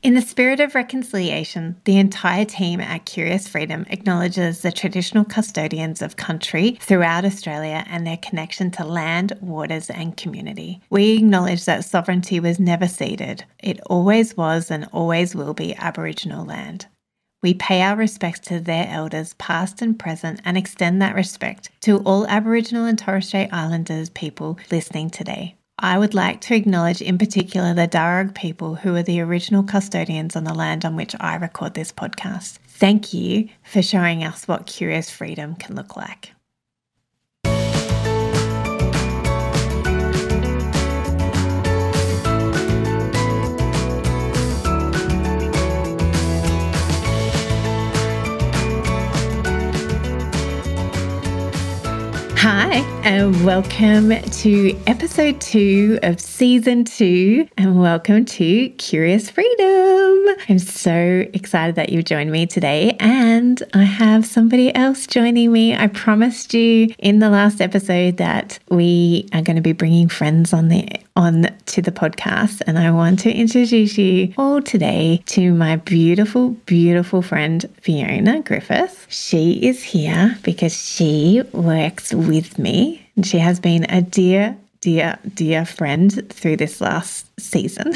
In 0.00 0.14
the 0.14 0.20
spirit 0.20 0.60
of 0.60 0.76
reconciliation, 0.76 1.80
the 1.82 1.98
entire 1.98 2.44
team 2.44 2.80
at 2.80 3.04
Curious 3.04 3.48
Freedom 3.48 3.84
acknowledges 3.90 4.60
the 4.60 4.70
traditional 4.70 5.24
custodians 5.24 6.00
of 6.00 6.14
country 6.14 6.78
throughout 6.80 7.24
Australia 7.24 7.84
and 7.88 8.06
their 8.06 8.16
connection 8.16 8.70
to 8.72 8.84
land, 8.84 9.36
waters, 9.40 9.90
and 9.90 10.16
community. 10.16 10.80
We 10.88 11.16
acknowledge 11.16 11.64
that 11.64 11.84
sovereignty 11.84 12.38
was 12.38 12.60
never 12.60 12.86
ceded, 12.86 13.44
it 13.58 13.80
always 13.86 14.36
was 14.36 14.70
and 14.70 14.88
always 14.92 15.34
will 15.34 15.52
be 15.52 15.74
Aboriginal 15.74 16.44
land. 16.44 16.86
We 17.42 17.54
pay 17.54 17.82
our 17.82 17.96
respects 17.96 18.40
to 18.48 18.60
their 18.60 18.86
elders, 18.88 19.34
past 19.34 19.82
and 19.82 19.98
present, 19.98 20.40
and 20.44 20.56
extend 20.56 21.02
that 21.02 21.16
respect 21.16 21.70
to 21.80 21.98
all 22.04 22.24
Aboriginal 22.28 22.84
and 22.84 22.98
Torres 22.98 23.26
Strait 23.26 23.48
Islanders 23.52 24.10
people 24.10 24.60
listening 24.70 25.10
today. 25.10 25.56
I 25.80 25.96
would 25.96 26.12
like 26.12 26.40
to 26.42 26.56
acknowledge 26.56 27.00
in 27.00 27.18
particular 27.18 27.72
the 27.72 27.86
Darug 27.86 28.34
people 28.34 28.74
who 28.74 28.96
are 28.96 29.02
the 29.02 29.20
original 29.20 29.62
custodians 29.62 30.34
on 30.34 30.42
the 30.42 30.52
land 30.52 30.84
on 30.84 30.96
which 30.96 31.14
I 31.20 31.36
record 31.36 31.74
this 31.74 31.92
podcast. 31.92 32.58
Thank 32.66 33.14
you 33.14 33.48
for 33.62 33.80
showing 33.80 34.24
us 34.24 34.48
what 34.48 34.66
curious 34.66 35.08
freedom 35.08 35.54
can 35.54 35.76
look 35.76 35.96
like. 35.96 36.32
Hi, 52.50 52.76
and 53.04 53.44
welcome 53.44 54.08
to 54.08 54.82
episode 54.86 55.38
two 55.38 55.98
of 56.02 56.18
season 56.18 56.84
two, 56.84 57.46
and 57.58 57.78
welcome 57.78 58.24
to 58.24 58.70
Curious 58.70 59.28
Freedom. 59.28 60.34
I'm 60.48 60.58
so 60.58 61.26
excited 61.34 61.74
that 61.74 61.90
you've 61.90 62.06
joined 62.06 62.32
me 62.32 62.46
today, 62.46 62.96
and 63.00 63.62
I 63.74 63.82
have 63.82 64.24
somebody 64.24 64.74
else 64.74 65.06
joining 65.06 65.52
me. 65.52 65.76
I 65.76 65.88
promised 65.88 66.54
you 66.54 66.88
in 66.98 67.18
the 67.18 67.28
last 67.28 67.60
episode 67.60 68.16
that 68.16 68.58
we 68.70 69.28
are 69.34 69.42
going 69.42 69.56
to 69.56 69.62
be 69.62 69.72
bringing 69.72 70.08
friends 70.08 70.54
on 70.54 70.68
the 70.68 70.88
on 71.18 71.48
to 71.66 71.82
the 71.82 71.90
podcast, 71.90 72.62
and 72.66 72.78
I 72.78 72.92
want 72.92 73.18
to 73.20 73.32
introduce 73.32 73.98
you 73.98 74.32
all 74.38 74.62
today 74.62 75.20
to 75.26 75.52
my 75.52 75.74
beautiful, 75.76 76.50
beautiful 76.64 77.22
friend 77.22 77.68
Fiona 77.82 78.40
Griffith. 78.40 79.04
She 79.10 79.54
is 79.66 79.82
here 79.82 80.38
because 80.44 80.72
she 80.72 81.42
works 81.52 82.14
with 82.14 82.58
me, 82.58 83.04
and 83.16 83.26
she 83.26 83.38
has 83.38 83.58
been 83.58 83.84
a 83.90 84.00
dear, 84.00 84.56
dear, 84.80 85.18
dear 85.34 85.66
friend 85.66 86.32
through 86.32 86.56
this 86.56 86.80
last 86.80 87.27
season. 87.38 87.92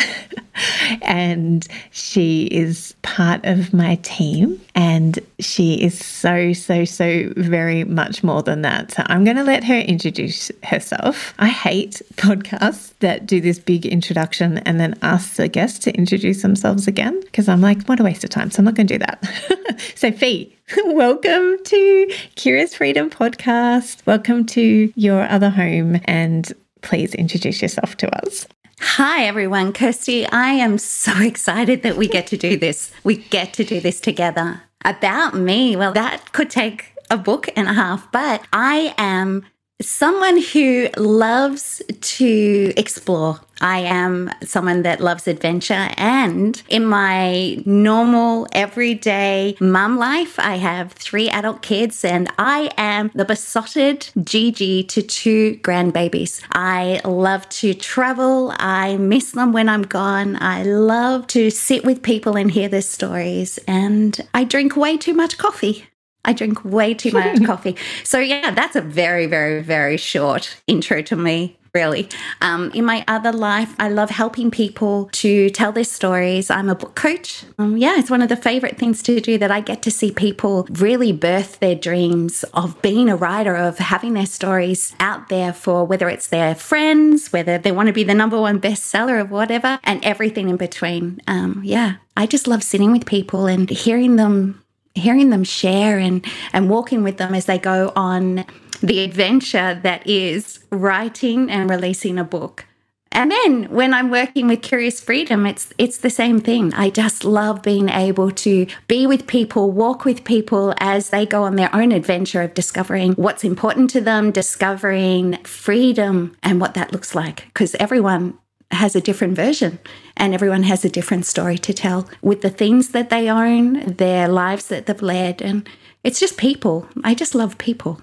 and 1.03 1.67
she 1.91 2.45
is 2.45 2.95
part 3.03 3.45
of 3.45 3.73
my 3.73 3.97
team. 3.97 4.61
And 4.75 5.19
she 5.39 5.83
is 5.83 5.99
so, 5.99 6.53
so, 6.53 6.85
so 6.85 7.33
very 7.37 7.85
much 7.85 8.23
more 8.23 8.43
than 8.43 8.63
that. 8.63 8.93
So 8.93 9.03
I'm 9.07 9.25
going 9.25 9.37
to 9.37 9.45
let 9.45 9.65
her 9.65 9.79
introduce 9.79 10.51
herself. 10.63 11.35
I 11.39 11.49
hate 11.49 12.03
podcasts 12.15 12.93
that 13.01 13.27
do 13.27 13.41
this 13.41 13.59
big 13.59 13.87
introduction 13.87 14.59
and 14.59 14.79
then 14.81 14.99
ask 15.03 15.35
the 15.37 15.49
guests 15.49 15.79
to 15.81 15.93
introduce 15.95 16.43
themselves 16.43 16.87
again 16.87 17.21
because 17.21 17.49
I'm 17.49 17.61
like, 17.61 17.83
what 17.85 18.01
a 18.01 18.05
waste 18.05 18.25
of 18.25 18.31
time. 18.31 18.51
So 18.51 18.61
I'm 18.61 18.65
not 18.65 18.75
going 18.75 18.87
to 18.87 18.99
do 18.99 19.05
that. 19.05 19.81
so, 19.95 20.13
Fi, 20.13 20.53
welcome 20.87 21.57
to 21.65 22.11
Curious 22.35 22.75
Freedom 22.75 23.11
Podcast. 23.11 24.05
Welcome 24.07 24.47
to 24.47 24.93
your 24.95 25.29
other 25.29 25.51
home. 25.51 26.01
And 26.05 26.53
please 26.83 27.15
introduce 27.15 27.63
yourself 27.63 27.97
to 27.99 28.25
us. 28.25 28.47
Hi, 28.85 29.25
everyone. 29.25 29.73
Kirsty, 29.73 30.27
I 30.27 30.51
am 30.51 30.77
so 30.77 31.13
excited 31.23 31.83
that 31.83 31.97
we 31.97 32.09
get 32.09 32.27
to 32.27 32.37
do 32.37 32.57
this. 32.57 32.91
We 33.05 33.17
get 33.17 33.55
to 33.55 33.65
do 33.65 33.81
this 33.81 34.01
together. 34.01 34.65
About 34.85 35.35
me, 35.35 35.77
well, 35.77 35.93
that 35.93 36.33
could 36.33 36.51
take 36.51 36.93
a 37.09 37.17
book 37.17 37.49
and 37.57 37.69
a 37.69 37.75
half, 37.75 38.11
but 38.11 38.43
I 38.53 38.93
am 38.99 39.47
someone 39.83 40.41
who 40.41 40.89
loves 40.97 41.83
to 42.01 42.73
explore. 42.77 43.41
I 43.61 43.79
am 43.79 44.31
someone 44.43 44.83
that 44.83 45.01
loves 45.01 45.29
adventure. 45.29 45.89
And 45.97 46.61
in 46.69 46.85
my 46.85 47.63
normal, 47.65 48.49
everyday 48.53 49.57
mum 49.61 49.99
life, 49.99 50.39
I 50.39 50.57
have 50.57 50.93
three 50.93 51.29
adult 51.31 51.63
kids 51.63 52.05
and 52.05 52.29
I 52.39 52.71
am 52.77 53.13
the 53.15 53.25
besotted 53.25 54.09
Gigi 54.23 54.83
to 54.85 55.03
two 55.03 55.61
grandbabies. 55.63 56.43
I 56.51 57.01
love 57.05 57.49
to 57.51 57.73
travel. 57.73 58.53
I 58.59 58.97
miss 58.97 59.31
them 59.31 59.53
when 59.53 59.69
I'm 59.69 59.83
gone. 59.83 60.37
I 60.43 60.65
love 60.65 61.29
to 61.29 61.51
sit 61.51 61.85
with 61.85 62.03
people 62.03 62.37
and 62.37 62.51
hear 62.51 62.69
their 62.69 62.83
stories. 62.83 63.59
And 63.69 64.19
I 64.35 64.43
drink 64.43 64.77
way 64.77 64.97
too 64.97 65.15
much 65.15 65.39
coffee. 65.39 65.87
I 66.25 66.33
drink 66.33 66.65
way 66.65 66.95
too 66.95 67.13
much 67.13 67.45
coffee. 67.47 67.77
So, 68.05 68.19
yeah, 68.19 68.53
that's 68.53 68.77
a 68.77 68.81
very, 68.81 69.27
very, 69.27 69.63
very 69.63 69.97
short 69.97 70.57
intro 70.67 71.03
to 71.03 71.17
me, 71.17 71.59
really. 71.75 72.09
Um, 72.41 72.71
in 72.73 72.85
my 72.85 73.05
other 73.09 73.33
life, 73.33 73.75
I 73.79 73.89
love 73.89 74.11
helping 74.11 74.51
people 74.51 75.09
to 75.13 75.51
tell 75.51 75.73
their 75.73 75.85
stories. 75.85 76.49
I'm 76.49 76.69
a 76.69 76.77
book 76.77 76.95
coach. 76.95 77.45
Um, 77.59 77.77
yeah, 77.77 77.99
it's 77.99 78.11
one 78.11 78.23
of 78.23 78.29
the 78.29 78.37
favorite 78.37 78.79
things 78.79 79.03
to 79.05 79.21
do 79.21 79.37
that 79.39 79.51
I 79.51 79.61
get 79.61 79.83
to 79.83 79.91
see 79.91 80.13
people 80.13 80.69
really 80.71 81.13
birth 81.13 81.59
their 81.59 81.75
dreams 81.75 82.45
of 82.55 82.81
being 82.83 83.09
a 83.09 83.17
writer, 83.17 83.57
of 83.57 83.79
having 83.79 84.15
their 84.15 84.27
stories 84.27 84.95
out 85.01 85.29
there 85.29 85.53
for 85.53 85.85
whether 85.85 86.09
it's 86.09 86.29
their 86.29 86.55
friends, 86.55 87.33
whether 87.33 87.59
they 87.59 87.73
want 87.73 87.89
to 87.89 87.93
be 87.93 88.05
the 88.05 88.15
number 88.15 88.41
one 88.41 88.61
bestseller 88.61 89.21
of 89.21 89.31
whatever, 89.31 89.81
and 89.83 90.05
everything 90.05 90.49
in 90.49 90.57
between. 90.57 91.21
Um, 91.27 91.63
yeah, 91.65 91.97
I 92.17 92.27
just 92.27 92.47
love 92.47 92.63
sitting 92.63 92.93
with 92.93 93.07
people 93.07 93.47
and 93.47 93.69
hearing 93.69 94.17
them 94.17 94.62
hearing 94.95 95.31
them 95.31 95.45
share 95.45 95.99
and 95.99 96.25
and 96.53 96.69
walking 96.71 97.03
with 97.03 97.17
them 97.17 97.35
as 97.35 97.47
they 97.47 97.59
go 97.59 97.93
on 97.97 98.45
the 98.83 99.01
adventure 99.01 99.79
that 99.83 100.07
is 100.07 100.59
writing 100.71 101.51
and 101.51 101.71
releasing 101.71 102.19
a 102.19 102.25
book 102.25 102.67
And 103.15 103.31
then 103.31 103.65
when 103.71 103.93
I'm 103.93 104.11
working 104.11 104.49
with 104.49 104.63
Curious 104.63 105.01
Freedom, 105.01 105.47
it's 105.47 105.73
it's 105.77 105.99
the 105.99 106.11
same 106.11 106.41
thing. 106.41 106.73
I 106.73 106.89
just 106.89 107.25
love 107.25 107.63
being 107.63 107.89
able 107.91 108.31
to 108.31 108.67
be 108.89 109.07
with 109.07 109.27
people, 109.27 109.71
walk 109.71 110.05
with 110.05 110.25
people 110.25 110.75
as 110.79 111.11
they 111.11 111.27
go 111.27 111.43
on 111.43 111.57
their 111.57 111.75
own 111.75 111.93
adventure 111.93 112.43
of 112.43 112.55
discovering 112.55 113.13
what's 113.13 113.45
important 113.45 113.91
to 113.91 114.01
them, 114.01 114.31
discovering 114.31 115.37
freedom 115.45 116.35
and 116.43 116.61
what 116.61 116.75
that 116.75 116.93
looks 116.93 117.15
like 117.15 117.45
because 117.53 117.75
everyone 117.77 118.39
has 118.73 118.97
a 118.97 119.01
different 119.01 119.35
version 119.37 119.79
and 120.17 120.35
everyone 120.35 120.65
has 120.65 120.85
a 120.85 120.91
different 120.91 121.27
story 121.27 121.59
to 121.59 121.73
tell 121.73 122.09
with 122.21 122.43
the 122.43 122.51
things 122.51 122.91
that 122.91 123.11
they 123.11 123.29
own, 123.29 123.95
their 123.97 124.29
lives 124.29 124.69
that 124.69 124.87
they've 124.87 125.03
led 125.03 125.43
and 125.43 125.69
it's 126.05 126.19
just 126.19 126.37
people. 126.37 126.89
I 127.05 127.15
just 127.15 127.35
love 127.35 127.59
people. 127.59 128.01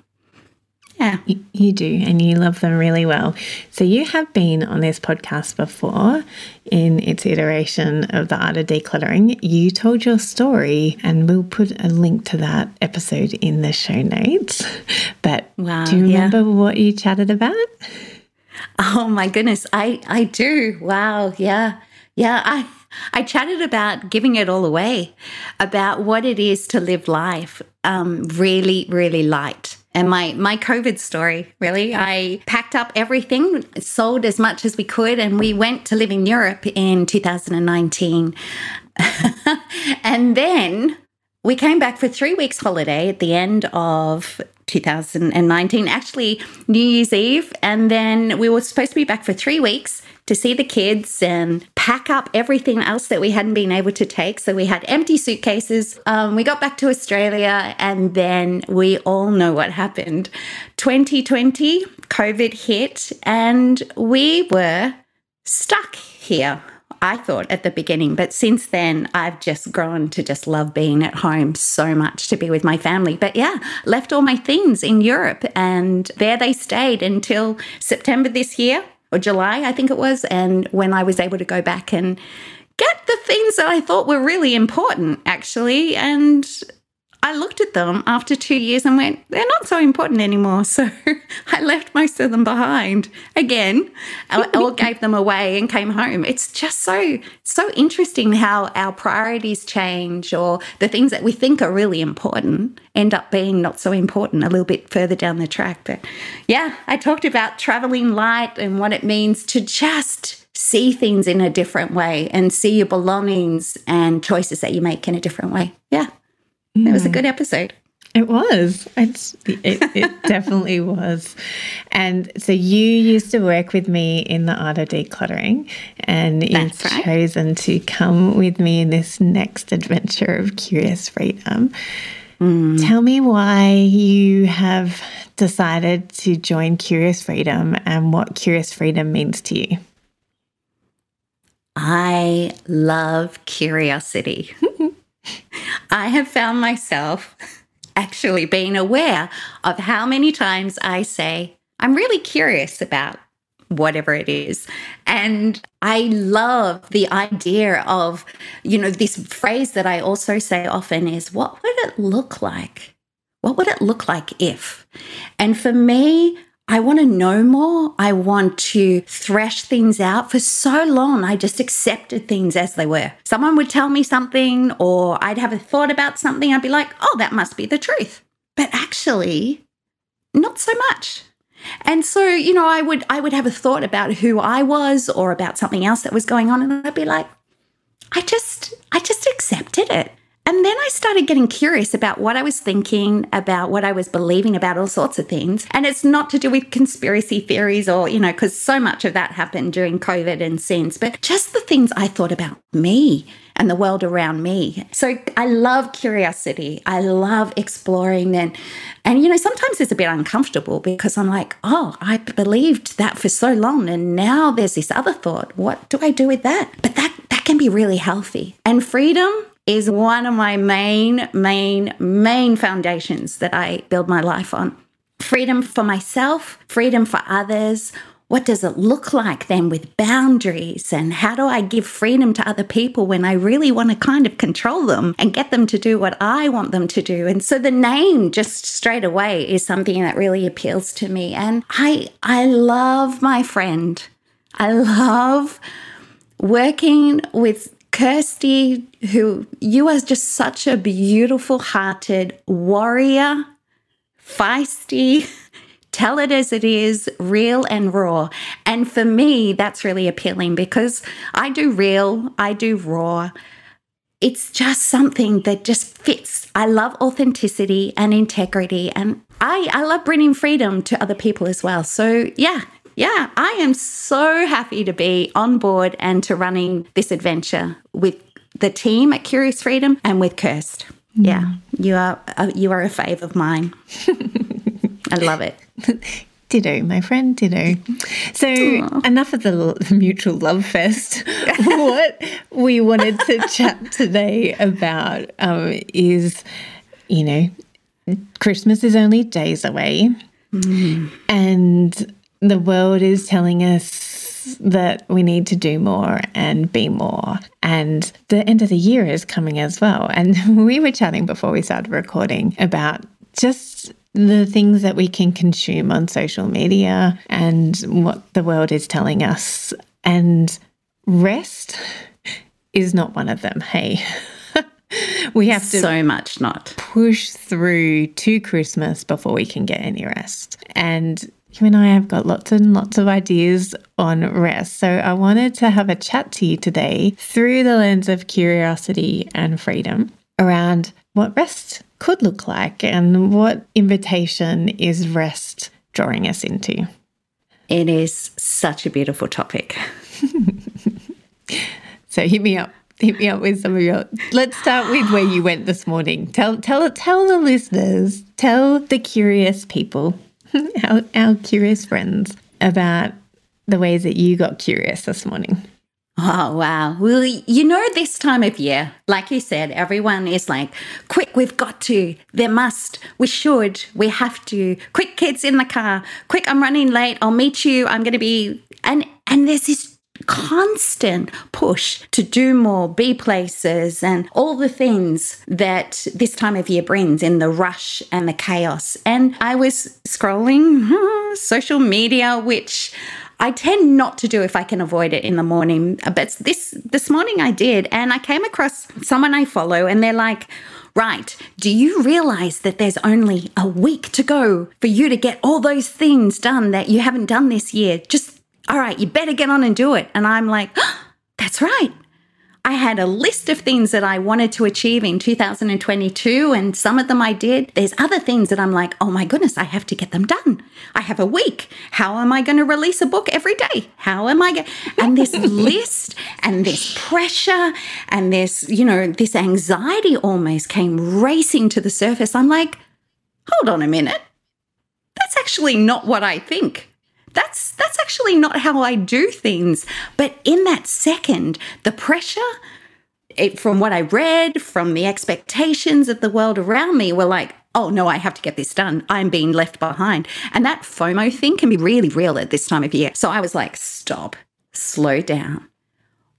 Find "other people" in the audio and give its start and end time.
232.50-233.06, 271.02-271.48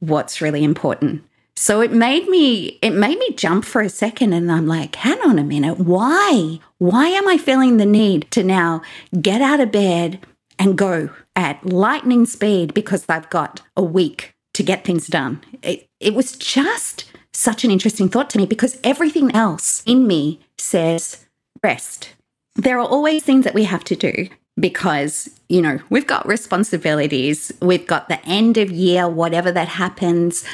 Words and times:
What's 0.00 0.40
really 0.40 0.64
important? 0.64 1.24
So 1.56 1.82
it 1.82 1.92
made 1.92 2.26
me 2.28 2.78
it 2.80 2.92
made 2.92 3.18
me 3.18 3.34
jump 3.34 3.66
for 3.66 3.82
a 3.82 3.88
second 3.90 4.32
and 4.32 4.50
I'm 4.50 4.66
like, 4.66 4.96
hang 4.96 5.20
on 5.20 5.38
a 5.38 5.44
minute, 5.44 5.78
why? 5.78 6.58
Why 6.78 7.08
am 7.08 7.28
I 7.28 7.36
feeling 7.36 7.76
the 7.76 7.86
need 7.86 8.30
to 8.30 8.42
now 8.42 8.80
get 9.20 9.42
out 9.42 9.60
of 9.60 9.70
bed, 9.70 10.20
and 10.60 10.76
go 10.78 11.08
at 11.34 11.64
lightning 11.64 12.26
speed 12.26 12.74
because 12.74 13.06
they've 13.06 13.30
got 13.30 13.62
a 13.76 13.82
week 13.82 14.34
to 14.54 14.62
get 14.62 14.84
things 14.84 15.06
done. 15.06 15.40
It, 15.62 15.88
it 15.98 16.14
was 16.14 16.36
just 16.36 17.06
such 17.32 17.64
an 17.64 17.70
interesting 17.70 18.08
thought 18.08 18.28
to 18.30 18.38
me 18.38 18.46
because 18.46 18.78
everything 18.84 19.34
else 19.34 19.82
in 19.86 20.06
me 20.06 20.40
says 20.58 21.26
rest. 21.64 22.14
There 22.56 22.78
are 22.78 22.86
always 22.86 23.24
things 23.24 23.44
that 23.44 23.54
we 23.54 23.64
have 23.64 23.84
to 23.84 23.96
do 23.96 24.28
because, 24.58 25.30
you 25.48 25.62
know, 25.62 25.78
we've 25.88 26.06
got 26.06 26.28
responsibilities, 26.28 27.50
we've 27.62 27.86
got 27.86 28.08
the 28.08 28.24
end 28.26 28.58
of 28.58 28.70
year, 28.70 29.08
whatever 29.08 29.50
that 29.52 29.68
happens. 29.68 30.44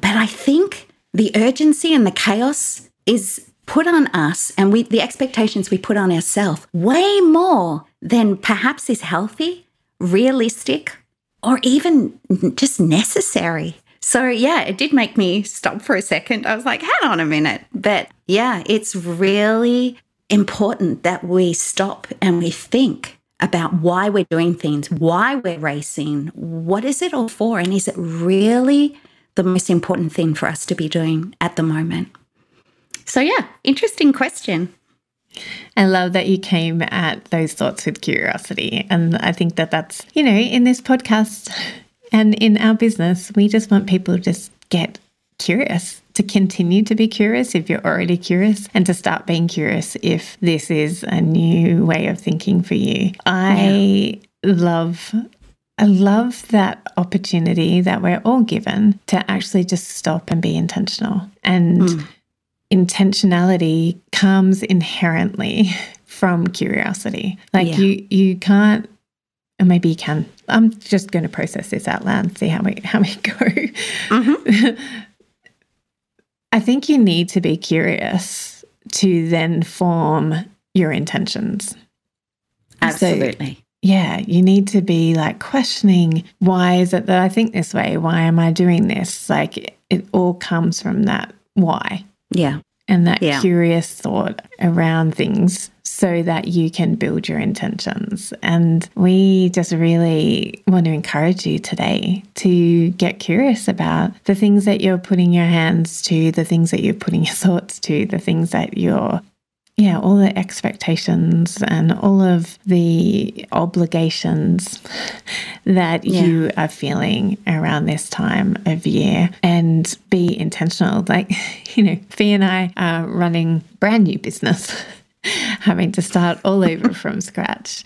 But 0.00 0.16
I 0.16 0.26
think 0.26 0.88
the 1.12 1.32
urgency 1.34 1.92
and 1.92 2.06
the 2.06 2.12
chaos 2.12 2.88
is 3.04 3.50
put 3.66 3.86
on 3.86 4.06
us 4.08 4.52
and 4.56 4.72
we 4.72 4.84
the 4.84 5.00
expectations 5.00 5.70
we 5.70 5.78
put 5.78 5.96
on 5.96 6.12
ourselves 6.12 6.66
way 6.72 7.20
more 7.20 7.84
than 8.00 8.36
perhaps 8.36 8.88
is 8.88 9.02
healthy, 9.02 9.66
realistic, 10.00 10.96
or 11.42 11.58
even 11.62 12.18
just 12.56 12.80
necessary. 12.80 13.76
So 14.00 14.28
yeah, 14.28 14.62
it 14.62 14.78
did 14.78 14.92
make 14.92 15.16
me 15.16 15.42
stop 15.42 15.82
for 15.82 15.96
a 15.96 16.02
second. 16.02 16.46
I 16.46 16.54
was 16.54 16.64
like, 16.64 16.80
hang 16.80 17.10
on 17.10 17.20
a 17.20 17.26
minute. 17.26 17.62
But 17.74 18.08
yeah, 18.26 18.62
it's 18.66 18.94
really 18.94 19.98
important 20.30 21.02
that 21.02 21.24
we 21.24 21.52
stop 21.52 22.06
and 22.22 22.38
we 22.38 22.50
think 22.50 23.18
about 23.40 23.74
why 23.74 24.08
we're 24.08 24.24
doing 24.30 24.54
things, 24.54 24.90
why 24.90 25.34
we're 25.34 25.58
racing, 25.58 26.28
what 26.28 26.84
is 26.84 27.02
it 27.02 27.12
all 27.12 27.28
for? 27.28 27.58
And 27.58 27.72
is 27.72 27.86
it 27.86 27.94
really 27.96 28.98
the 29.34 29.42
most 29.42 29.68
important 29.68 30.12
thing 30.12 30.34
for 30.34 30.46
us 30.46 30.64
to 30.66 30.74
be 30.74 30.88
doing 30.88 31.34
at 31.40 31.56
the 31.56 31.62
moment? 31.62 32.08
So, 33.06 33.20
yeah, 33.20 33.46
interesting 33.64 34.12
question. 34.12 34.74
I 35.76 35.86
love 35.86 36.12
that 36.14 36.26
you 36.26 36.38
came 36.38 36.82
at 36.82 37.24
those 37.26 37.52
thoughts 37.52 37.86
with 37.86 38.00
curiosity. 38.00 38.86
And 38.90 39.16
I 39.16 39.32
think 39.32 39.56
that 39.56 39.70
that's, 39.70 40.04
you 40.14 40.22
know, 40.22 40.32
in 40.32 40.64
this 40.64 40.80
podcast 40.80 41.52
and 42.12 42.34
in 42.34 42.56
our 42.58 42.74
business, 42.74 43.30
we 43.36 43.48
just 43.48 43.70
want 43.70 43.86
people 43.86 44.14
to 44.14 44.20
just 44.20 44.50
get 44.70 44.98
curious, 45.38 46.00
to 46.14 46.22
continue 46.22 46.82
to 46.82 46.94
be 46.94 47.06
curious 47.06 47.54
if 47.54 47.68
you're 47.68 47.84
already 47.84 48.16
curious, 48.16 48.68
and 48.72 48.86
to 48.86 48.94
start 48.94 49.26
being 49.26 49.48
curious 49.48 49.96
if 50.02 50.38
this 50.40 50.70
is 50.70 51.02
a 51.04 51.20
new 51.20 51.84
way 51.84 52.06
of 52.06 52.18
thinking 52.18 52.62
for 52.62 52.74
you. 52.74 53.12
I 53.26 54.18
yeah. 54.42 54.52
love 54.52 55.14
I 55.78 55.84
love 55.84 56.48
that 56.48 56.86
opportunity 56.96 57.82
that 57.82 58.00
we're 58.00 58.22
all 58.24 58.40
given 58.40 58.98
to 59.08 59.30
actually 59.30 59.64
just 59.64 59.88
stop 59.88 60.30
and 60.30 60.40
be 60.40 60.56
intentional. 60.56 61.28
And 61.44 61.82
mm 61.82 62.06
intentionality 62.72 64.00
comes 64.12 64.62
inherently 64.62 65.70
from 66.04 66.46
curiosity. 66.46 67.38
Like 67.52 67.68
yeah. 67.68 67.76
you 67.76 68.06
you 68.10 68.36
can't 68.36 68.88
or 69.60 69.66
maybe 69.66 69.88
you 69.88 69.96
can. 69.96 70.26
I'm 70.48 70.72
just 70.78 71.10
going 71.10 71.22
to 71.22 71.28
process 71.28 71.70
this 71.70 71.88
out 71.88 72.04
loud 72.04 72.26
and 72.26 72.38
see 72.38 72.48
how 72.48 72.62
we 72.62 72.80
how 72.84 73.00
we 73.00 73.14
go. 73.16 73.32
Mm-hmm. 73.32 74.82
I 76.52 76.60
think 76.60 76.88
you 76.88 76.98
need 76.98 77.28
to 77.30 77.40
be 77.40 77.56
curious 77.56 78.64
to 78.92 79.28
then 79.28 79.62
form 79.62 80.34
your 80.74 80.92
intentions. 80.92 81.74
Absolutely. 82.80 83.54
So 83.54 83.60
yeah, 83.82 84.18
you 84.20 84.42
need 84.42 84.68
to 84.68 84.80
be 84.80 85.14
like 85.14 85.38
questioning 85.38 86.24
why 86.38 86.76
is 86.76 86.92
it 86.92 87.06
that 87.06 87.20
I 87.20 87.28
think 87.28 87.52
this 87.52 87.74
way? 87.74 87.96
Why 87.96 88.20
am 88.20 88.38
I 88.38 88.52
doing 88.52 88.88
this? 88.88 89.28
Like 89.28 89.76
it 89.90 90.06
all 90.12 90.34
comes 90.34 90.80
from 90.80 91.04
that 91.04 91.34
why 91.54 92.04
Yeah. 92.38 92.58
and 92.88 93.06
that 93.08 93.20
Yeah. 93.20 93.40
curious 93.40 93.92
thought 93.92 94.42
around 94.60 95.14
things 95.16 95.70
so 95.82 96.22
that 96.22 96.46
you 96.48 96.70
can 96.70 96.94
build 96.94 97.28
your 97.28 97.38
intentions. 97.40 98.32
And 98.44 98.88
we 98.94 99.48
just 99.50 99.72
really 99.72 100.62
want 100.68 100.84
to 100.84 100.92
encourage 100.92 101.46
you 101.46 101.58
today 101.58 102.22
to 102.36 102.90
get 102.90 103.18
curious 103.18 103.66
about 103.66 104.12
the 104.24 104.34
things 104.36 104.66
that 104.66 104.80
you're 104.82 104.98
putting 104.98 105.32
your 105.32 105.46
hands 105.46 106.00
to, 106.02 106.30
the 106.30 106.44
things 106.44 106.70
that 106.70 106.80
you're 106.82 106.94
putting 106.94 107.24
your 107.24 107.34
thoughts 107.44 107.80
to, 107.80 108.06
the 108.06 108.18
things 108.18 108.50
that 108.50 108.78
you're 108.78 109.20
yeah, 109.76 109.98
all 109.98 110.16
the 110.16 110.36
expectations 110.38 111.62
and 111.66 111.92
all 111.92 112.22
of 112.22 112.58
the 112.64 113.44
obligations 113.52 114.80
that 115.64 116.04
Yeah. 116.04 116.22
you 116.22 116.50
are 116.56 116.68
feeling 116.68 117.36
around 117.46 117.84
this 117.84 118.08
time 118.08 118.56
of 118.64 118.86
year 118.86 119.28
and 119.42 119.96
be 120.08 120.38
intentional. 120.38 121.04
Like, 121.08 121.30
you 121.76 121.82
know, 121.82 121.98
Fi 122.08 122.32
and 122.32 122.44
I 122.44 122.72
are 122.76 123.06
running 123.06 123.62
brand 123.78 124.04
new 124.04 124.18
business, 124.18 124.82
having 125.60 125.92
to 125.92 126.02
start 126.02 126.38
all 126.44 126.64
over 126.64 126.94
from 126.94 127.20
scratch. 127.20 127.84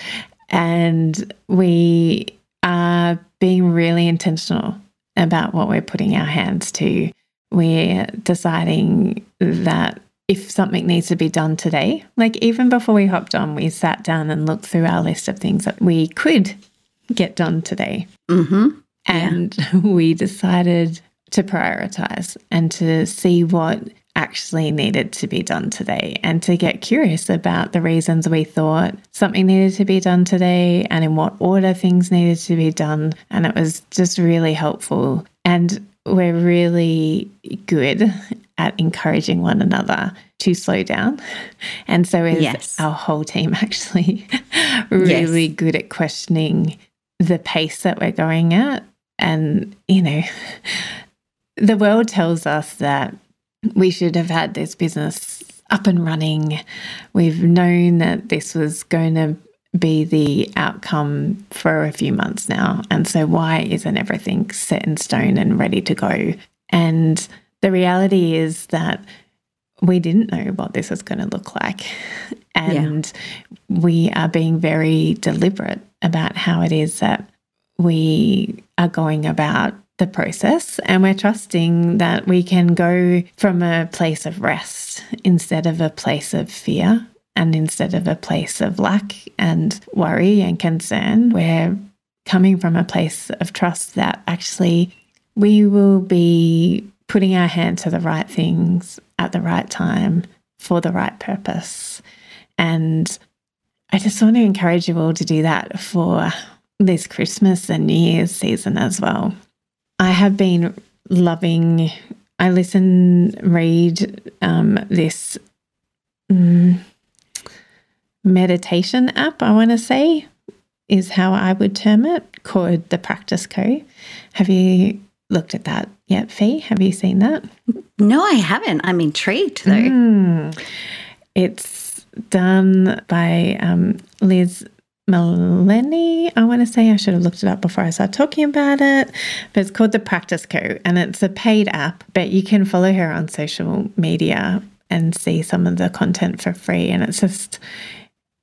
And 0.48 1.32
we 1.48 2.26
are 2.62 3.18
being 3.40 3.70
really 3.70 4.06
intentional 4.06 4.76
about 5.16 5.54
what 5.54 5.68
we're 5.68 5.82
putting 5.82 6.14
our 6.16 6.24
hands 6.26 6.70
to. 6.72 7.10
We're 7.50 8.06
deciding 8.22 9.24
that 9.40 10.00
if 10.30 10.48
something 10.48 10.86
needs 10.86 11.08
to 11.08 11.16
be 11.16 11.28
done 11.28 11.56
today, 11.56 12.04
like 12.16 12.36
even 12.36 12.68
before 12.68 12.94
we 12.94 13.06
hopped 13.06 13.34
on, 13.34 13.56
we 13.56 13.68
sat 13.68 14.04
down 14.04 14.30
and 14.30 14.46
looked 14.46 14.64
through 14.64 14.86
our 14.86 15.02
list 15.02 15.26
of 15.26 15.40
things 15.40 15.64
that 15.64 15.82
we 15.82 16.06
could 16.06 16.54
get 17.12 17.34
done 17.34 17.60
today. 17.62 18.06
Mm-hmm. 18.30 18.68
And 19.06 19.56
we 19.82 20.14
decided 20.14 21.00
to 21.32 21.42
prioritize 21.42 22.36
and 22.48 22.70
to 22.70 23.06
see 23.06 23.42
what 23.42 23.82
actually 24.14 24.70
needed 24.70 25.12
to 25.14 25.26
be 25.26 25.42
done 25.42 25.68
today 25.68 26.20
and 26.22 26.40
to 26.44 26.56
get 26.56 26.80
curious 26.80 27.28
about 27.28 27.72
the 27.72 27.82
reasons 27.82 28.28
we 28.28 28.44
thought 28.44 28.94
something 29.10 29.46
needed 29.46 29.74
to 29.74 29.84
be 29.84 29.98
done 29.98 30.24
today 30.24 30.86
and 30.90 31.02
in 31.02 31.16
what 31.16 31.34
order 31.40 31.74
things 31.74 32.12
needed 32.12 32.38
to 32.38 32.54
be 32.54 32.70
done. 32.70 33.12
And 33.30 33.46
it 33.46 33.56
was 33.56 33.82
just 33.90 34.16
really 34.16 34.52
helpful. 34.52 35.26
And 35.44 35.84
we're 36.06 36.38
really 36.38 37.28
good 37.66 38.12
at 38.60 38.78
encouraging 38.78 39.40
one 39.40 39.62
another 39.62 40.12
to 40.40 40.52
slow 40.54 40.82
down. 40.82 41.18
And 41.88 42.06
so 42.06 42.24
is 42.24 42.42
Yes. 42.42 42.78
our 42.78 42.92
whole 42.92 43.24
team 43.24 43.54
actually 43.60 44.26
really 44.90 45.48
good 45.48 45.74
at 45.74 45.88
questioning 45.88 46.78
the 47.18 47.38
pace 47.38 47.82
that 47.82 47.98
we're 48.00 48.12
going 48.12 48.52
at. 48.52 48.84
And, 49.18 49.74
you 49.88 50.02
know, 50.02 50.22
the 51.56 51.76
world 51.76 52.08
tells 52.08 52.46
us 52.46 52.74
that 52.74 53.14
we 53.74 53.90
should 53.90 54.14
have 54.16 54.30
had 54.30 54.54
this 54.54 54.74
business 54.74 55.42
up 55.70 55.86
and 55.86 56.04
running. 56.04 56.60
We've 57.12 57.42
known 57.42 57.98
that 57.98 58.28
this 58.28 58.54
was 58.54 58.82
going 58.82 59.14
to 59.14 59.36
be 59.78 60.04
the 60.04 60.50
outcome 60.56 61.46
for 61.50 61.84
a 61.84 61.92
few 61.92 62.12
months 62.12 62.48
now. 62.48 62.82
And 62.90 63.06
so, 63.06 63.26
why 63.26 63.60
isn't 63.60 63.96
everything 63.96 64.50
set 64.50 64.86
in 64.86 64.96
stone 64.96 65.38
and 65.38 65.58
ready 65.58 65.80
to 65.82 65.94
go? 65.94 66.32
And 66.70 67.28
the 67.62 67.70
reality 67.70 68.34
is 68.34 68.66
that 68.66 69.04
we 69.82 69.98
didn't 69.98 70.32
know 70.32 70.52
what 70.52 70.74
this 70.74 70.90
was 70.90 71.02
going 71.02 71.18
to 71.18 71.26
look 71.26 71.54
like. 71.54 71.86
And 72.54 73.10
we 73.68 74.10
are 74.14 74.28
being 74.28 74.58
very 74.58 75.14
deliberate 75.14 75.80
about 76.02 76.36
how 76.36 76.62
it 76.62 76.72
is 76.72 76.98
that 77.00 77.30
we 77.78 78.62
are 78.76 78.88
going 78.88 79.24
about 79.24 79.74
the 79.98 80.06
process. 80.06 80.78
And 80.80 81.02
we're 81.02 81.14
trusting 81.14 81.98
that 81.98 82.26
we 82.26 82.42
can 82.42 82.74
go 82.74 83.22
from 83.36 83.62
a 83.62 83.88
place 83.92 84.26
of 84.26 84.40
rest 84.40 85.04
instead 85.24 85.66
of 85.66 85.80
a 85.80 85.90
place 85.90 86.34
of 86.34 86.50
fear 86.50 87.06
and 87.36 87.54
instead 87.54 87.94
of 87.94 88.08
a 88.08 88.16
place 88.16 88.60
of 88.60 88.78
lack 88.78 89.14
and 89.38 89.78
worry 89.94 90.42
and 90.42 90.58
concern. 90.58 91.30
We're 91.30 91.78
coming 92.26 92.58
from 92.58 92.76
a 92.76 92.84
place 92.84 93.30
of 93.30 93.52
trust 93.52 93.94
that 93.94 94.22
actually 94.26 94.94
we 95.36 95.66
will 95.66 96.00
be 96.00 96.86
putting 97.10 97.34
our 97.34 97.48
hand 97.48 97.76
to 97.76 97.90
the 97.90 97.98
right 97.98 98.30
things 98.30 99.00
at 99.18 99.32
the 99.32 99.40
right 99.40 99.68
time 99.68 100.22
for 100.60 100.80
the 100.80 100.92
right 100.92 101.18
purpose. 101.18 102.00
And 102.56 103.18
I 103.90 103.98
just 103.98 104.22
want 104.22 104.36
to 104.36 104.42
encourage 104.42 104.88
you 104.88 104.96
all 104.96 105.12
to 105.14 105.24
do 105.24 105.42
that 105.42 105.80
for 105.80 106.30
this 106.78 107.08
Christmas 107.08 107.68
and 107.68 107.88
New 107.88 107.98
Year's 107.98 108.30
season 108.30 108.78
as 108.78 109.00
well. 109.00 109.34
I 109.98 110.12
have 110.12 110.36
been 110.36 110.72
loving, 111.08 111.90
I 112.38 112.50
listen, 112.50 113.34
read 113.42 114.30
um, 114.40 114.78
this 114.88 115.36
mm, 116.30 116.78
meditation 118.22 119.08
app, 119.16 119.42
I 119.42 119.50
want 119.50 119.72
to 119.72 119.78
say, 119.78 120.28
is 120.88 121.10
how 121.10 121.32
I 121.32 121.54
would 121.54 121.74
term 121.74 122.06
it, 122.06 122.44
called 122.44 122.88
the 122.90 122.98
Practice 122.98 123.48
Co. 123.48 123.82
Have 124.34 124.48
you 124.48 125.00
looked 125.28 125.56
at 125.56 125.64
that 125.64 125.88
yet, 126.10 126.30
Fi? 126.30 126.58
Have 126.58 126.82
you 126.82 126.92
seen 126.92 127.20
that? 127.20 127.44
No, 127.98 128.22
I 128.22 128.34
haven't. 128.34 128.80
I'm 128.84 129.00
intrigued 129.00 129.64
though. 129.64 129.72
Mm. 129.72 130.66
It's 131.34 132.04
done 132.28 133.02
by 133.08 133.56
um, 133.60 133.98
Liz 134.20 134.66
Maleni. 135.08 136.32
I 136.36 136.44
want 136.44 136.60
to 136.60 136.72
say 136.72 136.90
I 136.90 136.96
should 136.96 137.14
have 137.14 137.22
looked 137.22 137.42
it 137.42 137.48
up 137.48 137.60
before 137.60 137.84
I 137.84 137.90
started 137.90 138.12
talking 138.12 138.44
about 138.44 138.80
it, 138.80 139.10
but 139.52 139.60
it's 139.60 139.70
called 139.70 139.92
the 139.92 139.98
Practice 139.98 140.46
Co. 140.46 140.78
and 140.84 140.98
it's 140.98 141.22
a 141.22 141.28
paid 141.28 141.68
app, 141.68 142.04
but 142.14 142.28
you 142.28 142.42
can 142.42 142.64
follow 142.64 142.92
her 142.92 143.12
on 143.12 143.28
social 143.28 143.90
media 143.96 144.62
and 144.88 145.14
see 145.14 145.42
some 145.42 145.66
of 145.66 145.76
the 145.76 145.88
content 145.90 146.42
for 146.42 146.52
free. 146.52 146.88
And 146.88 147.02
it's 147.02 147.20
just, 147.20 147.58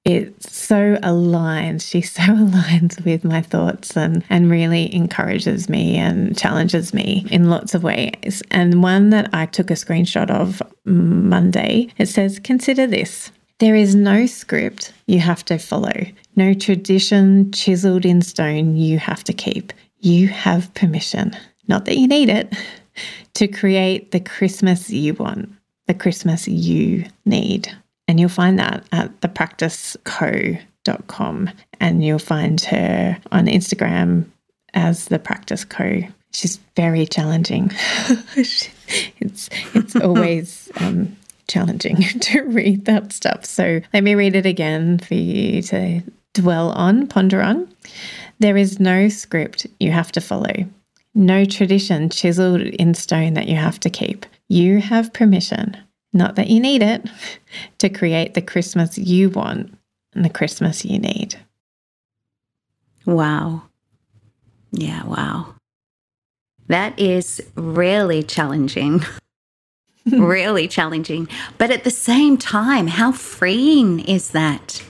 it's 0.08 0.56
so 0.56 0.98
aligned. 1.04 1.82
She 1.82 2.02
so 2.17 2.22
aligns 2.24 3.04
with 3.04 3.24
my 3.24 3.41
thoughts 3.41 3.96
and, 3.98 4.24
and 4.30 4.50
really 4.50 4.93
encourages 4.93 5.70
me 5.70 5.98
and 5.98 6.38
challenges 6.38 6.93
me 6.93 7.26
in 7.30 7.50
lots 7.50 7.76
of 7.76 7.84
ways. 7.84 8.41
And 8.52 8.82
one 8.82 9.10
that 9.10 9.30
I 9.34 9.46
took 9.46 9.70
a 9.70 9.74
screenshot 9.74 10.30
of 10.30 10.62
Monday, 10.86 11.89
it 11.98 12.08
says, 12.08 12.39
Consider 12.39 12.88
this. 12.88 13.32
There 13.60 13.76
is 13.76 13.96
no 13.96 14.28
script 14.28 14.93
you 15.08 15.20
have 15.20 15.43
to 15.46 15.58
follow, 15.58 16.06
no 16.36 16.54
tradition 16.54 17.52
chiseled 17.52 18.06
in 18.06 18.22
stone 18.22 18.76
you 18.76 19.00
have 19.00 19.24
to 19.26 19.34
keep. 19.34 19.74
You 20.00 20.28
have 20.28 20.72
permission, 20.76 21.36
not 21.67 21.86
that 21.86 21.98
you 21.98 22.08
need 22.08 22.30
it, 22.30 22.56
to 23.34 23.48
create 23.48 24.12
the 24.12 24.20
Christmas 24.20 24.91
you 24.91 25.15
want, 25.15 25.50
the 25.88 25.96
Christmas 25.96 26.48
you 26.48 27.06
need. 27.26 27.76
And 28.08 28.20
you'll 28.20 28.30
find 28.30 28.60
that 28.60 28.86
at 28.91 29.20
thepracticeco.com. 29.22 31.50
And 31.80 32.04
you'll 32.04 32.20
find 32.20 32.60
her 32.62 33.17
on 33.32 33.46
Instagram 33.48 34.26
as 34.74 35.06
the 35.06 35.20
Practice 35.20 35.63
Co. 35.65 36.02
She's 36.32 36.58
very 36.76 37.06
challenging. 37.06 37.72
it's 38.36 38.70
it's 39.20 39.96
always 40.02 40.72
um, 40.80 41.15
challenging 41.48 41.98
to 42.22 42.41
read 42.41 42.86
that 42.86 43.12
stuff. 43.12 43.46
So 43.46 43.82
let 43.93 44.04
me 44.04 44.15
read 44.15 44.36
it 44.36 44.46
again 44.46 45.00
for 45.00 45.15
you 45.15 45.62
to 45.63 46.02
dwell 46.34 46.72
on, 46.72 47.08
ponder 47.08 47.41
on. 47.41 47.67
There 48.39 48.58
is 48.58 48.80
no 48.80 49.10
script 49.10 49.65
you 49.80 49.91
have 49.91 50.12
to 50.13 50.22
follow, 50.22 50.65
no 51.15 51.46
tradition 51.46 52.10
chiseled 52.10 52.62
in 52.62 52.93
stone 52.93 53.34
that 53.34 53.48
you 53.48 53.56
have 53.56 53.80
to 53.82 53.89
keep. 53.89 54.26
You 54.48 54.80
have 54.80 55.13
permission, 55.13 55.78
not 56.17 56.36
that 56.36 56.47
you 56.47 56.60
need 56.60 56.82
it, 56.82 57.10
to 57.80 57.89
create 57.89 58.34
the 58.34 58.41
Christmas 58.41 58.97
you 58.97 59.30
want 59.30 59.77
and 60.13 60.25
the 60.25 60.30
Christmas 60.30 60.84
you 60.84 60.99
need. 60.99 61.39
Wow. 63.06 63.63
Yeah, 64.71 65.06
wow. 65.06 65.56
That 66.67 66.99
is 66.99 67.41
really 67.56 68.23
challenging. 68.23 69.01
really 70.12 70.67
challenging. 70.67 71.27
But 71.58 71.71
at 71.71 71.84
the 71.84 71.91
same 71.91 72.38
time, 72.38 72.88
how 72.88 73.12
freeing 73.12 73.99
is 74.01 74.32
that? 74.32 74.84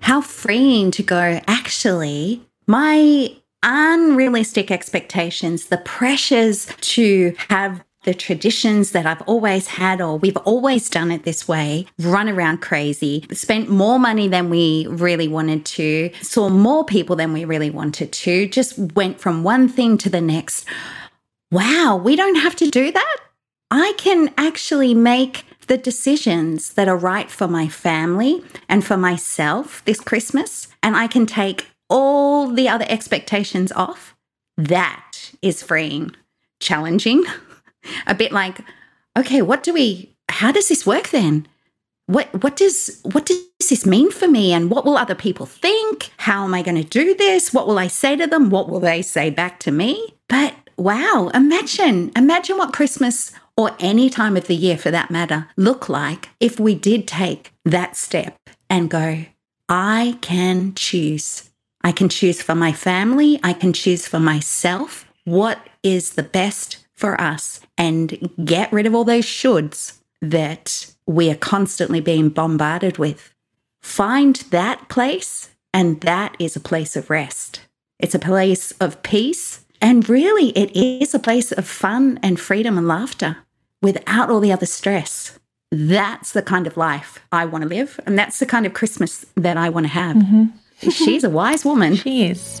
How 0.00 0.20
freeing 0.20 0.90
to 0.92 1.02
go, 1.02 1.40
actually, 1.46 2.42
my 2.66 3.34
unrealistic 3.62 4.70
expectations, 4.70 5.66
the 5.66 5.78
pressures 5.78 6.68
to 6.80 7.34
have 7.48 7.82
the 8.06 8.14
traditions 8.14 8.92
that 8.92 9.04
I've 9.04 9.20
always 9.22 9.66
had, 9.66 10.00
or 10.00 10.16
we've 10.16 10.36
always 10.38 10.88
done 10.88 11.10
it 11.10 11.24
this 11.24 11.46
way, 11.46 11.86
run 11.98 12.28
around 12.28 12.62
crazy, 12.62 13.26
spent 13.32 13.68
more 13.68 13.98
money 13.98 14.28
than 14.28 14.48
we 14.48 14.86
really 14.88 15.28
wanted 15.28 15.66
to, 15.66 16.10
saw 16.22 16.48
more 16.48 16.84
people 16.84 17.16
than 17.16 17.32
we 17.32 17.44
really 17.44 17.68
wanted 17.68 18.12
to, 18.12 18.48
just 18.48 18.78
went 18.78 19.20
from 19.20 19.42
one 19.42 19.68
thing 19.68 19.98
to 19.98 20.08
the 20.08 20.20
next. 20.20 20.64
Wow, 21.50 22.00
we 22.02 22.16
don't 22.16 22.36
have 22.36 22.56
to 22.56 22.70
do 22.70 22.92
that. 22.92 23.16
I 23.70 23.92
can 23.98 24.32
actually 24.38 24.94
make 24.94 25.44
the 25.66 25.76
decisions 25.76 26.74
that 26.74 26.88
are 26.88 26.96
right 26.96 27.28
for 27.28 27.48
my 27.48 27.66
family 27.66 28.42
and 28.68 28.84
for 28.84 28.96
myself 28.96 29.84
this 29.84 30.00
Christmas, 30.00 30.68
and 30.80 30.96
I 30.96 31.08
can 31.08 31.26
take 31.26 31.66
all 31.88 32.52
the 32.52 32.68
other 32.68 32.86
expectations 32.88 33.72
off, 33.72 34.14
that 34.56 35.32
is 35.42 35.62
freeing. 35.62 36.14
Challenging, 36.60 37.24
a 38.06 38.14
bit 38.14 38.32
like, 38.32 38.60
okay, 39.18 39.42
what 39.42 39.62
do 39.62 39.72
we, 39.72 40.16
how 40.28 40.52
does 40.52 40.68
this 40.68 40.86
work 40.86 41.10
then? 41.10 41.46
What, 42.06 42.42
what 42.42 42.56
does 42.56 43.00
what 43.02 43.26
does 43.26 43.38
this 43.68 43.84
mean 43.84 44.12
for 44.12 44.28
me? 44.28 44.52
And 44.52 44.70
what 44.70 44.84
will 44.84 44.96
other 44.96 45.16
people 45.16 45.44
think? 45.44 46.12
How 46.18 46.44
am 46.44 46.54
i 46.54 46.62
going 46.62 46.76
to 46.76 46.84
do 46.84 47.16
this? 47.16 47.52
What 47.52 47.66
will 47.66 47.80
i 47.80 47.88
say 47.88 48.14
to 48.14 48.28
them? 48.28 48.48
What 48.48 48.68
will 48.68 48.78
they 48.78 49.02
say 49.02 49.28
back 49.28 49.58
to 49.60 49.72
me? 49.72 50.14
But 50.28 50.54
wow 50.78 51.30
imagine 51.32 52.12
imagine 52.14 52.58
what 52.58 52.74
christmas 52.74 53.32
or 53.56 53.74
any 53.80 54.10
time 54.10 54.36
of 54.36 54.46
the 54.46 54.54
year 54.54 54.76
for 54.76 54.90
that 54.90 55.10
matter 55.10 55.48
look 55.56 55.88
like 55.88 56.28
if 56.38 56.60
we 56.60 56.74
did 56.74 57.08
take 57.08 57.50
that 57.64 57.96
step 57.96 58.38
and 58.68 58.90
go 58.90 59.24
i 59.70 60.18
can 60.20 60.74
choose. 60.74 61.50
I 61.86 61.92
can 61.92 62.08
choose 62.08 62.42
for 62.42 62.56
my 62.56 62.72
family. 62.72 63.38
I 63.44 63.52
can 63.52 63.72
choose 63.72 64.08
for 64.08 64.18
myself. 64.18 65.06
What 65.22 65.60
is 65.84 66.14
the 66.14 66.24
best 66.24 66.85
for 66.96 67.20
us 67.20 67.60
and 67.76 68.30
get 68.44 68.72
rid 68.72 68.86
of 68.86 68.94
all 68.94 69.04
those 69.04 69.24
shoulds 69.24 69.98
that 70.22 70.92
we 71.06 71.30
are 71.30 71.36
constantly 71.36 72.00
being 72.00 72.28
bombarded 72.28 72.98
with. 72.98 73.32
Find 73.82 74.36
that 74.50 74.88
place, 74.88 75.50
and 75.72 76.00
that 76.00 76.34
is 76.38 76.56
a 76.56 76.60
place 76.60 76.96
of 76.96 77.10
rest. 77.10 77.60
It's 77.98 78.14
a 78.14 78.18
place 78.18 78.72
of 78.72 79.02
peace. 79.02 79.64
And 79.80 80.08
really, 80.08 80.50
it 80.50 80.74
is 80.74 81.14
a 81.14 81.18
place 81.18 81.52
of 81.52 81.66
fun 81.66 82.18
and 82.22 82.40
freedom 82.40 82.78
and 82.78 82.88
laughter 82.88 83.38
without 83.82 84.30
all 84.30 84.40
the 84.40 84.52
other 84.52 84.66
stress. 84.66 85.38
That's 85.70 86.32
the 86.32 86.42
kind 86.42 86.66
of 86.66 86.76
life 86.76 87.20
I 87.30 87.44
want 87.44 87.62
to 87.62 87.68
live. 87.68 88.00
And 88.06 88.18
that's 88.18 88.38
the 88.38 88.46
kind 88.46 88.66
of 88.66 88.74
Christmas 88.74 89.26
that 89.36 89.56
I 89.56 89.68
want 89.68 89.84
to 89.84 89.92
have. 89.92 90.16
Mm-hmm. 90.16 90.90
She's 90.90 91.24
a 91.24 91.30
wise 91.30 91.64
woman. 91.64 91.96
She 92.06 92.26
is. 92.26 92.60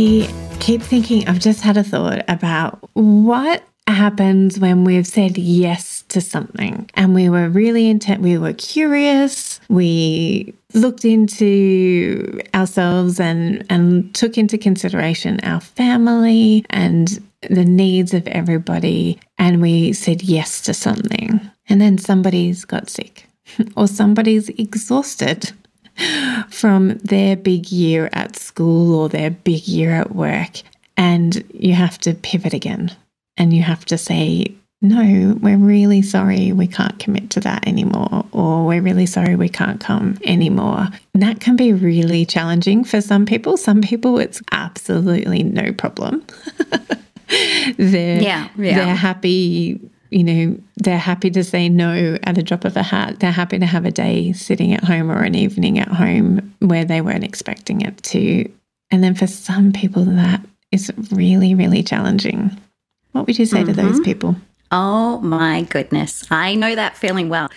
I 0.00 0.56
keep 0.60 0.80
thinking, 0.80 1.28
I've 1.28 1.40
just 1.40 1.60
had 1.60 1.76
a 1.76 1.84
thought 1.84 2.24
about 2.26 2.78
what 2.94 3.62
happens 3.86 4.58
when 4.58 4.84
we've 4.84 5.06
said 5.06 5.36
yes 5.36 6.04
to 6.08 6.22
something. 6.22 6.88
And 6.94 7.14
we 7.14 7.28
were 7.28 7.50
really 7.50 7.90
intent, 7.90 8.22
we 8.22 8.38
were 8.38 8.54
curious, 8.54 9.60
we 9.68 10.54
looked 10.72 11.04
into 11.04 12.40
ourselves 12.54 13.20
and, 13.20 13.66
and 13.68 14.14
took 14.14 14.38
into 14.38 14.56
consideration 14.56 15.38
our 15.42 15.60
family 15.60 16.64
and 16.70 17.22
the 17.50 17.66
needs 17.66 18.14
of 18.14 18.26
everybody, 18.28 19.20
and 19.36 19.60
we 19.60 19.92
said 19.92 20.22
yes 20.22 20.62
to 20.62 20.72
something. 20.72 21.40
And 21.68 21.78
then 21.78 21.98
somebody's 21.98 22.64
got 22.64 22.88
sick 22.88 23.26
or 23.76 23.86
somebody's 23.86 24.48
exhausted 24.50 25.52
from 26.50 26.98
their 26.98 27.36
big 27.36 27.70
year 27.70 28.10
at 28.12 28.36
school 28.36 28.94
or 28.94 29.08
their 29.08 29.30
big 29.30 29.66
year 29.66 29.90
at 29.92 30.14
work. 30.14 30.62
And 30.96 31.44
you 31.54 31.74
have 31.74 31.98
to 32.00 32.14
pivot 32.14 32.52
again 32.52 32.92
and 33.36 33.52
you 33.52 33.62
have 33.62 33.84
to 33.86 33.98
say, 33.98 34.54
no, 34.82 35.36
we're 35.40 35.58
really 35.58 36.00
sorry 36.00 36.52
we 36.52 36.66
can't 36.66 36.98
commit 36.98 37.30
to 37.30 37.40
that 37.40 37.66
anymore, 37.66 38.24
or 38.32 38.66
we're 38.66 38.80
really 38.80 39.04
sorry 39.04 39.36
we 39.36 39.48
can't 39.48 39.78
come 39.78 40.18
anymore. 40.24 40.86
And 41.12 41.22
that 41.22 41.40
can 41.40 41.54
be 41.56 41.72
really 41.74 42.24
challenging 42.24 42.84
for 42.84 43.02
some 43.02 43.26
people. 43.26 43.58
Some 43.58 43.82
people, 43.82 44.18
it's 44.18 44.40
absolutely 44.52 45.42
no 45.42 45.72
problem. 45.72 46.24
they're, 47.76 48.22
Yeah, 48.22 48.48
yeah. 48.56 48.74
they're 48.76 48.94
happy 48.94 49.80
you 50.10 50.24
know, 50.24 50.58
they're 50.76 50.98
happy 50.98 51.30
to 51.30 51.44
say 51.44 51.68
no 51.68 52.18
at 52.24 52.36
a 52.36 52.42
drop 52.42 52.64
of 52.64 52.76
a 52.76 52.82
hat. 52.82 53.20
They're 53.20 53.30
happy 53.30 53.58
to 53.58 53.66
have 53.66 53.84
a 53.84 53.90
day 53.90 54.32
sitting 54.32 54.74
at 54.74 54.84
home 54.84 55.10
or 55.10 55.22
an 55.22 55.34
evening 55.34 55.78
at 55.78 55.88
home 55.88 56.54
where 56.58 56.84
they 56.84 57.00
weren't 57.00 57.24
expecting 57.24 57.80
it 57.80 57.96
to. 58.04 58.50
And 58.90 59.04
then 59.04 59.14
for 59.14 59.26
some 59.26 59.72
people, 59.72 60.04
that 60.04 60.44
is 60.72 60.92
really, 61.12 61.54
really 61.54 61.82
challenging. 61.82 62.50
What 63.12 63.26
would 63.26 63.38
you 63.38 63.46
say 63.46 63.64
to 63.64 63.72
those 63.72 63.94
mm-hmm. 63.94 64.02
people? 64.02 64.36
Oh 64.72 65.20
my 65.20 65.62
goodness. 65.62 66.24
I 66.30 66.54
know 66.54 66.74
that 66.74 66.96
feeling 66.96 67.28
well. 67.28 67.48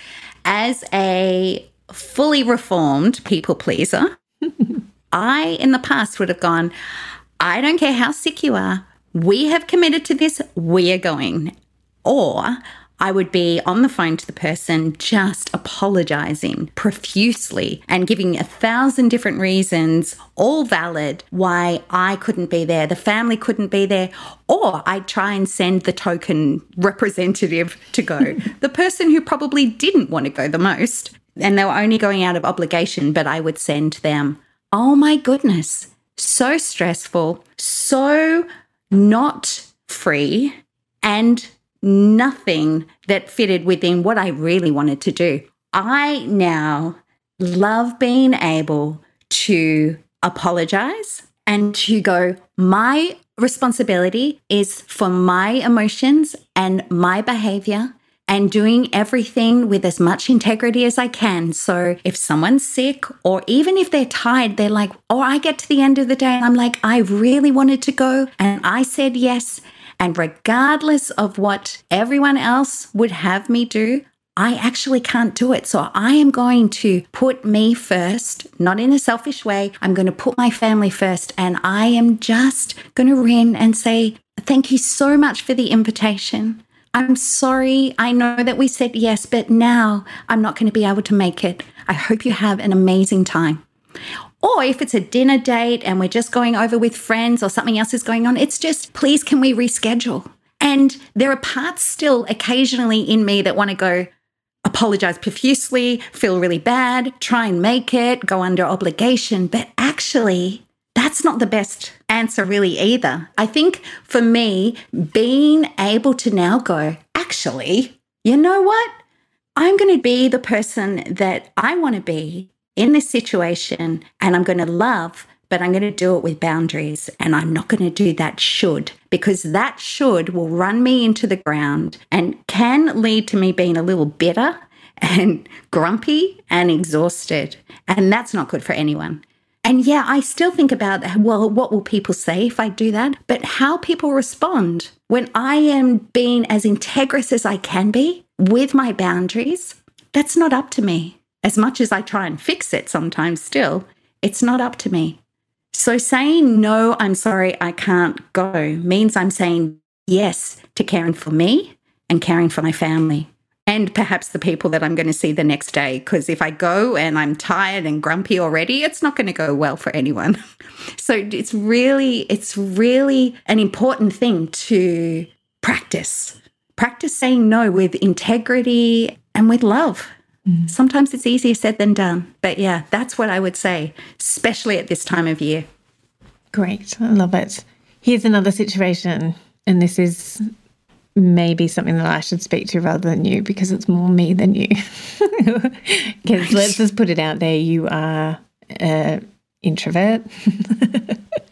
As 0.46 0.84
a 0.94 1.68
fully 1.92 2.44
reformed 2.44 3.24
people 3.24 3.56
pleaser, 3.56 4.18
I 5.12 5.58
in 5.60 5.72
the 5.72 5.80
past 5.80 6.20
would 6.20 6.30
have 6.30 6.40
gone, 6.40 6.72
I 7.40 7.62
don't 7.62 7.78
care 7.78 7.94
how 7.94 8.12
sick 8.12 8.44
you 8.44 8.56
are. 8.56 8.86
We 9.14 9.46
have 9.46 9.68
committed 9.68 10.06
to 10.06 10.16
this. 10.16 10.42
We 10.56 10.92
are 10.92 10.98
going. 10.98 11.56
Or 12.04 12.58
I 13.00 13.12
would 13.12 13.32
be 13.32 13.60
on 13.66 13.82
the 13.82 13.90
phone 13.90 14.16
to 14.16 14.26
the 14.26 14.32
person 14.32 14.96
just 14.98 15.54
apologizing 15.54 16.72
profusely 16.76 17.84
and 17.90 18.08
giving 18.08 18.38
a 18.38 18.46
thousand 18.46 19.10
different 19.10 19.42
reasons, 19.42 20.16
all 20.36 20.64
valid, 20.64 21.24
why 21.30 21.82
I 21.90 22.16
couldn't 22.16 22.50
be 22.50 22.64
there, 22.64 22.88
the 22.88 22.96
family 22.96 23.36
couldn't 23.36 23.68
be 23.68 23.86
there. 23.86 24.10
Or 24.48 24.84
I'd 24.86 25.08
try 25.08 25.34
and 25.34 25.50
send 25.50 25.82
the 25.82 25.92
token 25.92 26.62
representative 26.78 27.78
to 27.92 28.02
go, 28.02 28.36
the 28.62 28.70
person 28.70 29.10
who 29.12 29.20
probably 29.20 29.66
didn't 29.66 30.10
want 30.10 30.26
to 30.26 30.32
go 30.32 30.48
the 30.48 30.58
most. 30.58 31.12
And 31.36 31.58
they 31.58 31.66
were 31.66 31.72
only 31.72 31.98
going 31.98 32.24
out 32.24 32.38
of 32.38 32.46
obligation, 32.46 33.12
but 33.12 33.28
I 33.28 33.42
would 33.42 33.58
send 33.58 33.94
them, 33.94 34.40
oh 34.72 34.96
my 34.96 35.18
goodness, 35.18 35.88
so 36.16 36.58
stressful, 36.58 37.44
so 37.58 38.48
not 38.92 39.68
free, 39.88 40.54
and 41.02 41.46
nothing 41.84 42.86
that 43.08 43.30
fitted 43.30 43.66
within 43.66 44.02
what 44.02 44.18
I 44.18 44.30
really 44.30 44.72
wanted 44.72 45.02
to 45.02 45.12
do. 45.12 45.42
I 45.74 46.26
now 46.26 46.96
love 47.40 48.00
being 48.00 48.34
able 48.34 49.04
to 49.30 49.98
apologize 50.24 51.24
and 51.46 51.76
to 51.76 52.02
go, 52.02 52.36
my 52.58 53.18
responsibility 53.38 54.42
is 54.50 54.82
for 54.82 55.10
my 55.10 55.50
emotions 55.50 56.36
and 56.56 56.90
my 56.90 57.22
behavior 57.22 57.94
and 58.28 58.50
doing 58.50 58.94
everything 58.94 59.68
with 59.68 59.84
as 59.84 60.00
much 60.00 60.30
integrity 60.30 60.86
as 60.86 60.98
I 60.98 61.08
can. 61.08 61.52
So 61.52 61.98
if 62.06 62.16
someone's 62.16 62.66
sick 62.66 63.06
or 63.24 63.44
even 63.48 63.78
if 63.78 63.92
they're 63.92 64.06
tired, 64.06 64.56
they're 64.56 64.70
like, 64.70 64.92
oh, 65.10 65.20
I 65.20 65.40
get 65.40 65.58
to 65.60 65.68
the 65.68 65.82
end 65.82 65.98
of 65.98 66.08
the 66.08 66.16
day 66.16 66.28
and 66.28 66.46
I'm 66.46 66.56
like, 66.56 66.80
I 66.84 67.00
really 67.00 67.52
wanted 67.52 67.82
to 67.84 67.92
go 67.92 68.28
and 68.40 68.62
I 68.64 68.84
said 68.84 69.18
yes. 69.18 69.60
And 70.04 70.18
regardless 70.18 71.12
of 71.12 71.38
what 71.38 71.82
everyone 71.90 72.36
else 72.36 72.94
would 72.94 73.12
have 73.12 73.50
me 73.50 73.64
do, 73.64 74.04
I 74.36 74.56
actually 74.56 75.00
can't 75.00 75.34
do 75.34 75.54
it. 75.54 75.66
So 75.66 75.90
I 75.94 76.16
am 76.16 76.30
going 76.30 76.68
to 76.82 77.04
put 77.14 77.46
me 77.46 77.74
first, 77.74 78.48
not 78.60 78.82
in 78.82 78.92
a 78.92 79.00
selfish 79.00 79.46
way. 79.46 79.72
I'm 79.82 79.94
going 79.94 80.08
to 80.08 80.12
put 80.12 80.38
my 80.38 80.50
family 80.50 80.90
first. 80.90 81.32
And 81.38 81.56
I 81.64 81.86
am 81.86 82.20
just 82.20 82.76
going 82.96 83.08
to 83.08 83.24
ring 83.24 83.56
and 83.56 83.78
say, 83.78 84.18
Thank 84.42 84.72
you 84.72 84.78
so 84.78 85.16
much 85.16 85.42
for 85.42 85.54
the 85.54 85.70
invitation. 85.70 86.62
I'm 86.94 87.16
sorry. 87.16 87.96
I 87.98 88.12
know 88.12 88.44
that 88.44 88.58
we 88.58 88.68
said 88.68 88.98
yes, 88.98 89.26
but 89.26 89.50
now 89.50 90.04
I'm 90.28 90.42
not 90.42 90.60
going 90.60 90.68
to 90.68 90.74
be 90.74 90.84
able 90.84 91.04
to 91.04 91.14
make 91.14 91.46
it. 91.46 91.64
I 91.88 91.94
hope 91.94 92.26
you 92.26 92.34
have 92.34 92.60
an 92.60 92.74
amazing 92.74 93.24
time. 93.24 93.64
Or 94.44 94.62
if 94.62 94.82
it's 94.82 94.94
a 94.94 95.00
dinner 95.00 95.38
date 95.38 95.84
and 95.86 96.02
we're 96.02 96.10
just 96.10 96.34
going 96.34 96.54
over 96.54 96.78
with 96.78 96.98
friends 96.98 97.42
or 97.42 97.50
something 97.50 97.80
else 97.80 97.94
is 97.94 98.04
going 98.04 98.28
on, 98.28 98.36
it's 98.36 98.60
just, 98.60 98.92
please, 98.92 99.24
can 99.24 99.40
we 99.40 99.54
reschedule? 99.54 100.30
And 100.60 100.98
there 101.16 101.32
are 101.32 101.38
parts 101.38 101.82
still 101.82 102.26
occasionally 102.30 103.00
in 103.02 103.24
me 103.24 103.42
that 103.42 103.56
want 103.56 103.70
to 103.70 103.76
go, 103.76 104.06
apologize 104.66 105.18
profusely, 105.18 106.02
feel 106.12 106.42
really 106.42 106.60
bad, 106.60 107.14
try 107.22 107.48
and 107.48 107.62
make 107.62 107.94
it, 107.94 108.26
go 108.26 108.44
under 108.44 108.64
obligation. 108.64 109.48
But 109.48 109.70
actually, 109.78 110.66
that's 110.94 111.24
not 111.24 111.40
the 111.40 111.46
best 111.46 111.94
answer, 112.10 112.44
really, 112.44 112.78
either. 112.78 113.30
I 113.38 113.46
think 113.46 113.82
for 114.04 114.22
me, 114.22 114.76
being 115.14 115.72
able 115.80 116.14
to 116.16 116.32
now 116.32 116.60
go, 116.60 116.98
actually, 117.16 117.98
you 118.26 118.36
know 118.36 118.62
what? 118.62 118.92
I'm 119.56 119.78
going 119.78 119.96
to 119.96 120.02
be 120.02 120.28
the 120.28 120.40
person 120.40 121.04
that 121.14 121.54
I 121.56 121.78
want 121.78 121.96
to 121.96 122.02
be 122.02 122.50
in 122.76 122.94
this 122.94 123.10
situation, 123.10 124.04
and 124.22 124.36
I'm 124.36 124.44
going 124.44 124.60
to 124.60 124.66
love 124.66 125.28
but 125.54 125.62
I'm 125.62 125.72
going 125.72 125.84
to 125.84 125.92
do 125.92 126.18
it 126.18 126.24
with 126.24 126.40
boundaries 126.40 127.12
and 127.20 127.36
I'm 127.36 127.54
not 127.54 127.68
going 127.68 127.84
to 127.84 127.92
do 127.92 128.12
that 128.14 128.40
should 128.40 128.92
because 129.12 129.44
that 129.44 129.80
should 129.80 130.30
will 130.30 130.50
run 130.50 130.82
me 130.82 131.06
into 131.06 131.28
the 131.28 131.36
ground 131.36 132.00
and 132.12 132.36
can 132.48 133.00
lead 133.00 133.28
to 133.28 133.38
me 133.38 133.52
being 133.52 133.78
a 133.78 133.84
little 133.84 134.08
bitter 134.08 134.58
and 134.98 135.48
grumpy 135.70 136.42
and 136.50 136.72
exhausted. 136.72 137.56
And 137.88 138.12
that's 138.12 138.34
not 138.34 138.50
good 138.50 138.64
for 138.64 138.74
anyone. 138.74 139.24
And 139.64 139.86
yeah, 139.86 140.06
I 140.08 140.22
still 140.22 140.50
think 140.50 140.72
about, 140.72 141.18
well, 141.18 141.48
what 141.48 141.72
will 141.72 141.82
people 141.82 142.16
say 142.16 142.48
if 142.48 142.60
I 142.60 142.70
do 142.70 142.90
that? 142.90 143.16
But 143.28 143.46
how 143.46 143.78
people 143.78 144.12
respond 144.12 144.90
when 145.08 145.30
I 145.36 145.58
am 145.58 146.00
being 146.14 146.48
as 146.48 146.64
integrous 146.64 147.32
as 147.32 147.46
I 147.46 147.58
can 147.58 147.92
be 147.92 148.26
with 148.40 148.74
my 148.74 148.92
boundaries, 148.92 149.76
that's 150.14 150.36
not 150.36 150.52
up 150.52 150.72
to 150.72 150.82
me. 150.82 151.20
As 151.44 151.58
much 151.58 151.82
as 151.82 151.92
I 151.92 152.02
try 152.02 152.26
and 152.26 152.40
fix 152.40 152.74
it 152.74 152.90
sometimes 152.90 153.42
still, 153.42 153.86
it's 154.22 154.42
not 154.42 154.62
up 154.62 154.78
to 154.78 154.92
me. 154.92 155.20
So 155.74 155.98
saying 155.98 156.62
no, 156.62 156.96
I'm 157.00 157.16
sorry, 157.16 157.60
I 157.60 157.72
can't 157.72 158.34
go 158.34 158.78
means 158.78 159.16
I'm 159.16 159.32
saying 159.32 159.80
yes 160.08 160.62
to 160.76 160.84
caring 160.84 161.14
for 161.14 161.32
me 161.32 161.78
and 162.10 162.22
caring 162.22 162.50
for 162.50 162.62
my 162.62 162.72
family 162.72 163.28
and 163.66 163.94
perhaps 163.96 164.30
the 164.30 164.40
people 164.40 164.70
that 164.72 164.84
I'm 164.84 164.96
going 164.96 165.08
to 165.08 165.14
see 165.14 165.32
the 165.32 165.44
next 165.44 165.72
day. 165.72 166.00
Because 166.00 166.30
if 166.30 166.42
I 166.42 166.52
go 166.52 166.96
and 166.96 167.18
I'm 167.18 167.36
tired 167.36 167.86
and 167.86 168.04
grumpy 168.04 168.40
already, 168.40 168.84
it's 168.84 169.02
not 169.02 169.16
going 169.16 169.28
to 169.28 169.34
go 169.34 169.56
well 169.56 169.78
for 169.78 169.94
anyone. 169.96 170.42
so 170.98 171.14
it's 171.14 171.54
really, 171.54 172.22
it's 172.22 172.58
really 172.58 173.36
an 173.46 173.60
important 173.60 174.14
thing 174.14 174.48
to 174.50 175.26
practice. 175.62 176.40
Practice 176.76 177.16
saying 177.16 177.48
no 177.48 177.72
with 177.72 177.96
integrity 177.96 179.18
and 179.34 179.48
with 179.48 179.64
love. 179.64 180.08
Mm. 180.48 180.70
Sometimes 180.70 181.14
it's 181.14 181.26
easier 181.26 181.54
said 181.54 181.78
than 181.78 181.94
done. 181.94 182.34
But 182.42 182.60
yeah, 182.60 182.84
that's 182.90 183.18
what 183.18 183.30
I 183.30 183.40
would 183.40 183.56
say, 183.56 183.94
especially 184.20 184.78
at 184.78 184.88
this 184.88 185.06
time 185.06 185.28
of 185.28 185.42
year. 185.42 185.66
Great. 186.52 187.00
I 187.02 187.10
love 187.10 187.34
it. 187.34 187.64
Here's 188.02 188.26
another 188.26 188.52
situation, 188.52 189.34
and 189.66 189.82
this 189.82 189.98
is 189.98 190.42
maybe 191.16 191.68
something 191.68 191.96
that 191.98 192.06
I 192.06 192.20
should 192.20 192.42
speak 192.42 192.68
to 192.70 192.82
rather 192.82 193.10
than 193.10 193.24
you 193.24 193.42
because 193.42 193.72
it's 193.72 193.88
more 193.88 194.10
me 194.10 194.34
than 194.34 194.56
you. 194.56 194.68
Because 196.24 196.54
let's 196.54 196.78
just 196.78 196.96
put 196.96 197.10
it 197.10 197.20
out 197.20 197.40
there 197.40 197.56
you 197.56 197.88
are 197.90 198.40
an 198.70 199.30
introvert. 199.62 200.22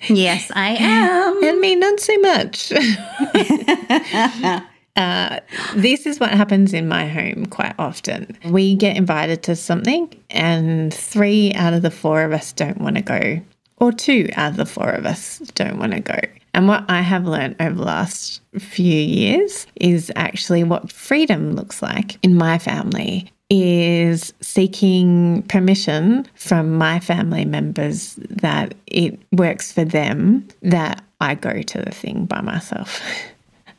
yes, 0.07 0.49
I 0.55 0.69
am. 0.79 1.43
And 1.43 1.59
me, 1.59 1.75
not 1.75 1.99
so 1.99 2.17
much. 2.19 2.71
Uh, 4.95 5.39
this 5.75 6.05
is 6.05 6.19
what 6.19 6.31
happens 6.31 6.73
in 6.73 6.87
my 6.87 7.07
home 7.07 7.45
quite 7.45 7.73
often. 7.79 8.37
We 8.45 8.75
get 8.75 8.97
invited 8.97 9.43
to 9.43 9.55
something, 9.55 10.13
and 10.29 10.93
three 10.93 11.53
out 11.53 11.73
of 11.73 11.81
the 11.81 11.91
four 11.91 12.23
of 12.23 12.33
us 12.33 12.51
don't 12.51 12.79
want 12.79 12.97
to 12.97 13.01
go, 13.01 13.41
or 13.77 13.91
two 13.91 14.29
out 14.35 14.51
of 14.51 14.57
the 14.57 14.65
four 14.65 14.89
of 14.89 15.05
us 15.05 15.39
don't 15.55 15.79
want 15.79 15.93
to 15.93 16.01
go. 16.01 16.19
And 16.53 16.67
what 16.67 16.83
I 16.89 17.01
have 17.01 17.25
learned 17.25 17.55
over 17.59 17.75
the 17.75 17.83
last 17.83 18.41
few 18.59 18.93
years 18.93 19.65
is 19.75 20.11
actually 20.15 20.63
what 20.63 20.91
freedom 20.91 21.53
looks 21.53 21.81
like 21.81 22.17
in 22.23 22.35
my 22.35 22.59
family 22.59 23.31
is 23.49 24.33
seeking 24.41 25.43
permission 25.43 26.25
from 26.35 26.77
my 26.77 26.99
family 26.99 27.43
members 27.43 28.15
that 28.29 28.73
it 28.87 29.19
works 29.33 29.71
for 29.71 29.83
them 29.83 30.47
that 30.61 31.03
I 31.19 31.35
go 31.35 31.61
to 31.61 31.77
the 31.81 31.91
thing 31.91 32.25
by 32.25 32.41
myself. 32.41 33.01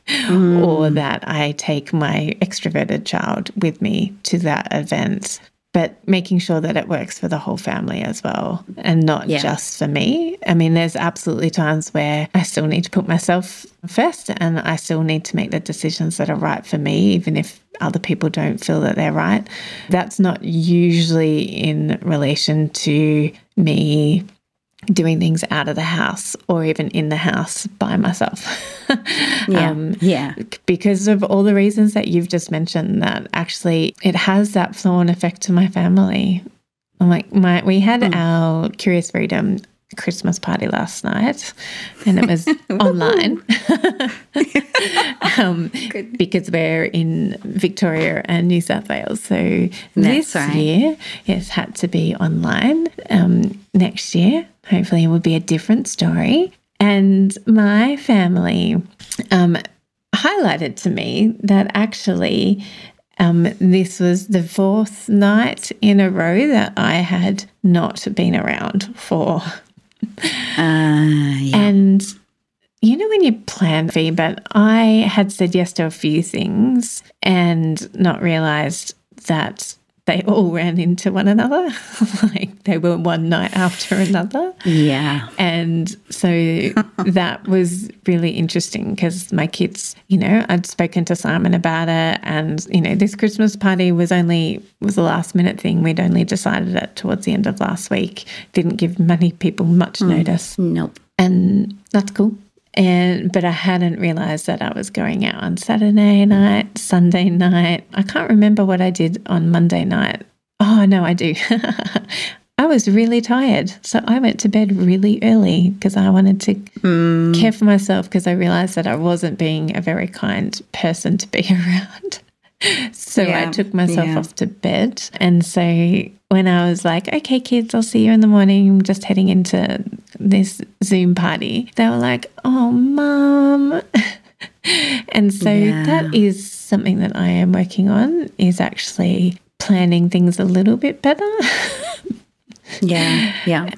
Mm. 0.07 0.65
or 0.65 0.89
that 0.89 1.23
I 1.25 1.53
take 1.53 1.93
my 1.93 2.35
extroverted 2.41 3.05
child 3.05 3.51
with 3.61 3.81
me 3.81 4.13
to 4.23 4.37
that 4.39 4.67
event 4.71 5.39
but 5.73 6.07
making 6.07 6.37
sure 6.37 6.61
that 6.61 6.77
it 6.77 6.87
works 6.87 7.19
for 7.19 7.27
the 7.27 7.39
whole 7.39 7.57
family 7.57 8.01
as 8.01 8.23
well 8.23 8.63
and 8.77 9.03
not 9.03 9.27
yeah. 9.27 9.39
just 9.39 9.79
for 9.79 9.87
me. 9.87 10.37
I 10.45 10.53
mean, 10.53 10.75
there's 10.75 10.95
absolutely 10.95 11.49
times 11.49 11.89
where 11.89 12.29
I 12.35 12.43
still 12.43 12.67
need 12.67 12.83
to 12.83 12.91
put 12.91 13.07
myself 13.07 13.65
first 13.87 14.29
and 14.37 14.59
I 14.59 14.75
still 14.75 15.01
need 15.01 15.25
to 15.25 15.35
make 15.35 15.49
the 15.49 15.59
decisions 15.59 16.17
that 16.17 16.29
are 16.29 16.35
right 16.35 16.63
for 16.63 16.77
me, 16.77 17.13
even 17.13 17.35
if 17.35 17.59
other 17.81 17.97
people 17.97 18.29
don't 18.29 18.63
feel 18.63 18.81
that 18.81 18.95
they're 18.95 19.11
right. 19.11 19.47
That's 19.89 20.19
not 20.19 20.43
usually 20.43 21.41
in 21.41 21.99
relation 22.03 22.69
to 22.69 23.31
me 23.57 24.25
doing 24.87 25.19
things 25.19 25.43
out 25.51 25.67
of 25.67 25.75
the 25.75 25.81
house 25.81 26.35
or 26.47 26.63
even 26.63 26.89
in 26.89 27.09
the 27.09 27.15
house 27.15 27.67
by 27.67 27.97
myself. 27.97 28.45
yeah. 29.47 29.69
Um, 29.69 29.95
yeah. 30.01 30.35
Because 30.65 31.07
of 31.07 31.23
all 31.23 31.43
the 31.43 31.55
reasons 31.55 31.93
that 31.93 32.07
you've 32.07 32.27
just 32.27 32.51
mentioned, 32.51 33.01
that 33.01 33.27
actually 33.33 33.95
it 34.03 34.15
has 34.15 34.53
that 34.53 34.75
flow 34.75 34.93
on 34.93 35.09
effect 35.09 35.41
to 35.43 35.51
my 35.51 35.67
family. 35.67 36.43
I'm 36.99 37.09
like, 37.09 37.33
my, 37.33 37.63
we 37.63 37.79
had 37.79 38.01
mm. 38.01 38.15
our 38.15 38.69
Curious 38.69 39.11
Freedom 39.11 39.57
Christmas 39.93 40.39
party 40.39 40.67
last 40.67 41.03
night, 41.03 41.53
and 42.05 42.19
it 42.19 42.27
was 42.27 42.47
online 42.69 43.41
um, 45.37 45.71
because 46.17 46.49
we're 46.51 46.85
in 46.85 47.37
Victoria 47.43 48.21
and 48.25 48.47
New 48.47 48.61
South 48.61 48.89
Wales. 48.89 49.21
So 49.21 49.35
That's 49.95 50.33
this 50.33 50.35
right. 50.35 50.55
year 50.55 50.97
it's 51.25 51.49
had 51.49 51.75
to 51.75 51.87
be 51.87 52.15
online. 52.15 52.87
Um, 53.09 53.59
next 53.73 54.15
year, 54.15 54.47
hopefully, 54.67 55.05
it 55.05 55.07
will 55.07 55.19
be 55.19 55.35
a 55.35 55.39
different 55.39 55.87
story. 55.87 56.51
And 56.79 57.35
my 57.45 57.95
family 57.97 58.81
um, 59.31 59.57
highlighted 60.13 60.75
to 60.83 60.89
me 60.89 61.35
that 61.39 61.71
actually 61.73 62.63
um, 63.19 63.43
this 63.59 63.99
was 63.99 64.27
the 64.27 64.43
fourth 64.43 65.07
night 65.07 65.71
in 65.81 65.99
a 65.99 66.09
row 66.09 66.47
that 66.47 66.73
I 66.77 66.95
had 66.95 67.45
not 67.61 68.05
been 68.15 68.35
around 68.35 68.97
for 68.97 69.41
uh, 70.57 71.37
yeah. 71.39 71.57
And 71.57 72.03
you 72.81 72.97
know, 72.97 73.07
when 73.07 73.23
you 73.23 73.33
plan 73.33 73.89
fee, 73.89 74.11
but 74.11 74.45
I 74.51 75.07
had 75.09 75.31
said 75.31 75.55
yes 75.55 75.71
to 75.73 75.85
a 75.85 75.91
few 75.91 76.21
things 76.21 77.01
and 77.21 77.93
not 77.97 78.21
realized 78.21 78.95
that 79.27 79.75
they 80.05 80.21
all 80.23 80.51
ran 80.51 80.79
into 80.79 81.11
one 81.11 81.27
another. 81.27 81.69
like 82.23 82.63
they 82.63 82.77
were 82.77 82.97
one 82.97 83.29
night 83.29 83.55
after 83.55 83.95
another. 83.95 84.53
Yeah. 84.65 85.29
And 85.37 85.95
so 86.09 86.27
that 87.05 87.47
was 87.47 87.89
really 88.05 88.31
interesting 88.31 88.95
because 88.95 89.31
my 89.31 89.47
kids, 89.47 89.95
you 90.07 90.17
know, 90.17 90.45
I'd 90.49 90.65
spoken 90.65 91.05
to 91.05 91.15
Simon 91.15 91.53
about 91.53 91.87
it 91.87 92.19
and, 92.23 92.65
you 92.69 92.81
know, 92.81 92.95
this 92.95 93.15
Christmas 93.15 93.55
party 93.55 93.91
was 93.91 94.11
only 94.11 94.61
was 94.81 94.97
a 94.97 95.01
last 95.01 95.35
minute 95.35 95.59
thing. 95.59 95.83
We'd 95.83 96.01
only 96.01 96.25
decided 96.25 96.75
it 96.75 96.95
towards 96.97 97.25
the 97.25 97.33
end 97.33 97.47
of 97.47 97.61
last 97.61 97.89
week. 97.89 98.25
Didn't 98.51 98.75
give 98.75 98.99
many 98.99 99.31
people 99.31 99.65
much 99.65 99.99
mm, 99.99 100.09
notice. 100.09 100.57
Nope. 100.57 100.99
And 101.17 101.79
that's 101.91 102.11
cool. 102.11 102.35
And 102.75 103.31
but 103.31 103.43
I 103.45 103.51
hadn't 103.51 103.99
realized 103.99 104.47
that 104.47 104.61
I 104.61 104.71
was 104.75 104.89
going 104.89 105.25
out 105.25 105.43
on 105.43 105.57
Saturday 105.57 106.25
night, 106.25 106.77
Sunday 106.77 107.29
night. 107.29 107.83
I 107.93 108.01
can't 108.03 108.29
remember 108.29 108.65
what 108.65 108.81
I 108.81 108.89
did 108.89 109.21
on 109.27 109.51
Monday 109.51 109.85
night. 109.85 110.23
Oh, 110.59 110.85
no, 110.85 111.03
I 111.03 111.13
do. 111.13 111.35
I 112.57 112.65
was 112.67 112.87
really 112.87 113.19
tired. 113.21 113.73
So 113.85 113.99
I 114.05 114.19
went 114.19 114.39
to 114.41 114.49
bed 114.49 114.75
really 114.75 115.19
early 115.21 115.69
because 115.71 115.97
I 115.97 116.09
wanted 116.09 116.39
to 116.41 116.55
Mm. 116.83 117.39
care 117.39 117.51
for 117.51 117.65
myself 117.65 118.05
because 118.09 118.27
I 118.27 118.31
realized 118.33 118.75
that 118.75 118.87
I 118.87 118.95
wasn't 118.95 119.37
being 119.39 119.75
a 119.77 119.81
very 119.81 120.07
kind 120.07 120.59
person 120.73 121.17
to 121.17 121.27
be 121.27 121.45
around. 121.51 122.19
So 122.91 123.23
I 123.23 123.45
took 123.51 123.73
myself 123.73 124.07
yeah. 124.07 124.17
off 124.17 124.35
to 124.35 124.47
bed. 124.47 125.09
And 125.15 125.45
so 125.45 125.61
when 126.29 126.47
I 126.47 126.69
was 126.69 126.83
like, 126.85 127.11
okay, 127.13 127.39
kids, 127.39 127.73
I'll 127.73 127.83
see 127.83 128.05
you 128.05 128.11
in 128.11 128.21
the 128.21 128.27
morning, 128.27 128.69
I'm 128.69 128.81
just 128.81 129.03
heading 129.03 129.29
into 129.29 129.83
this 130.19 130.61
Zoom 130.83 131.15
party, 131.15 131.71
they 131.75 131.87
were 131.89 131.97
like, 131.97 132.31
oh, 132.45 132.71
mom. 132.71 133.81
and 135.09 135.33
so 135.33 135.51
Yeah. 135.51 135.85
that 135.85 136.13
is 136.13 136.51
something 136.51 136.99
that 136.99 137.15
I 137.15 137.27
am 137.27 137.51
working 137.51 137.89
on 137.89 138.29
is 138.37 138.59
actually 138.59 139.37
planning 139.59 140.09
things 140.09 140.39
a 140.39 140.45
little 140.45 140.77
bit 140.77 141.01
better. 141.01 141.29
Yeah. 142.81 143.35
Yeah. 143.45 143.69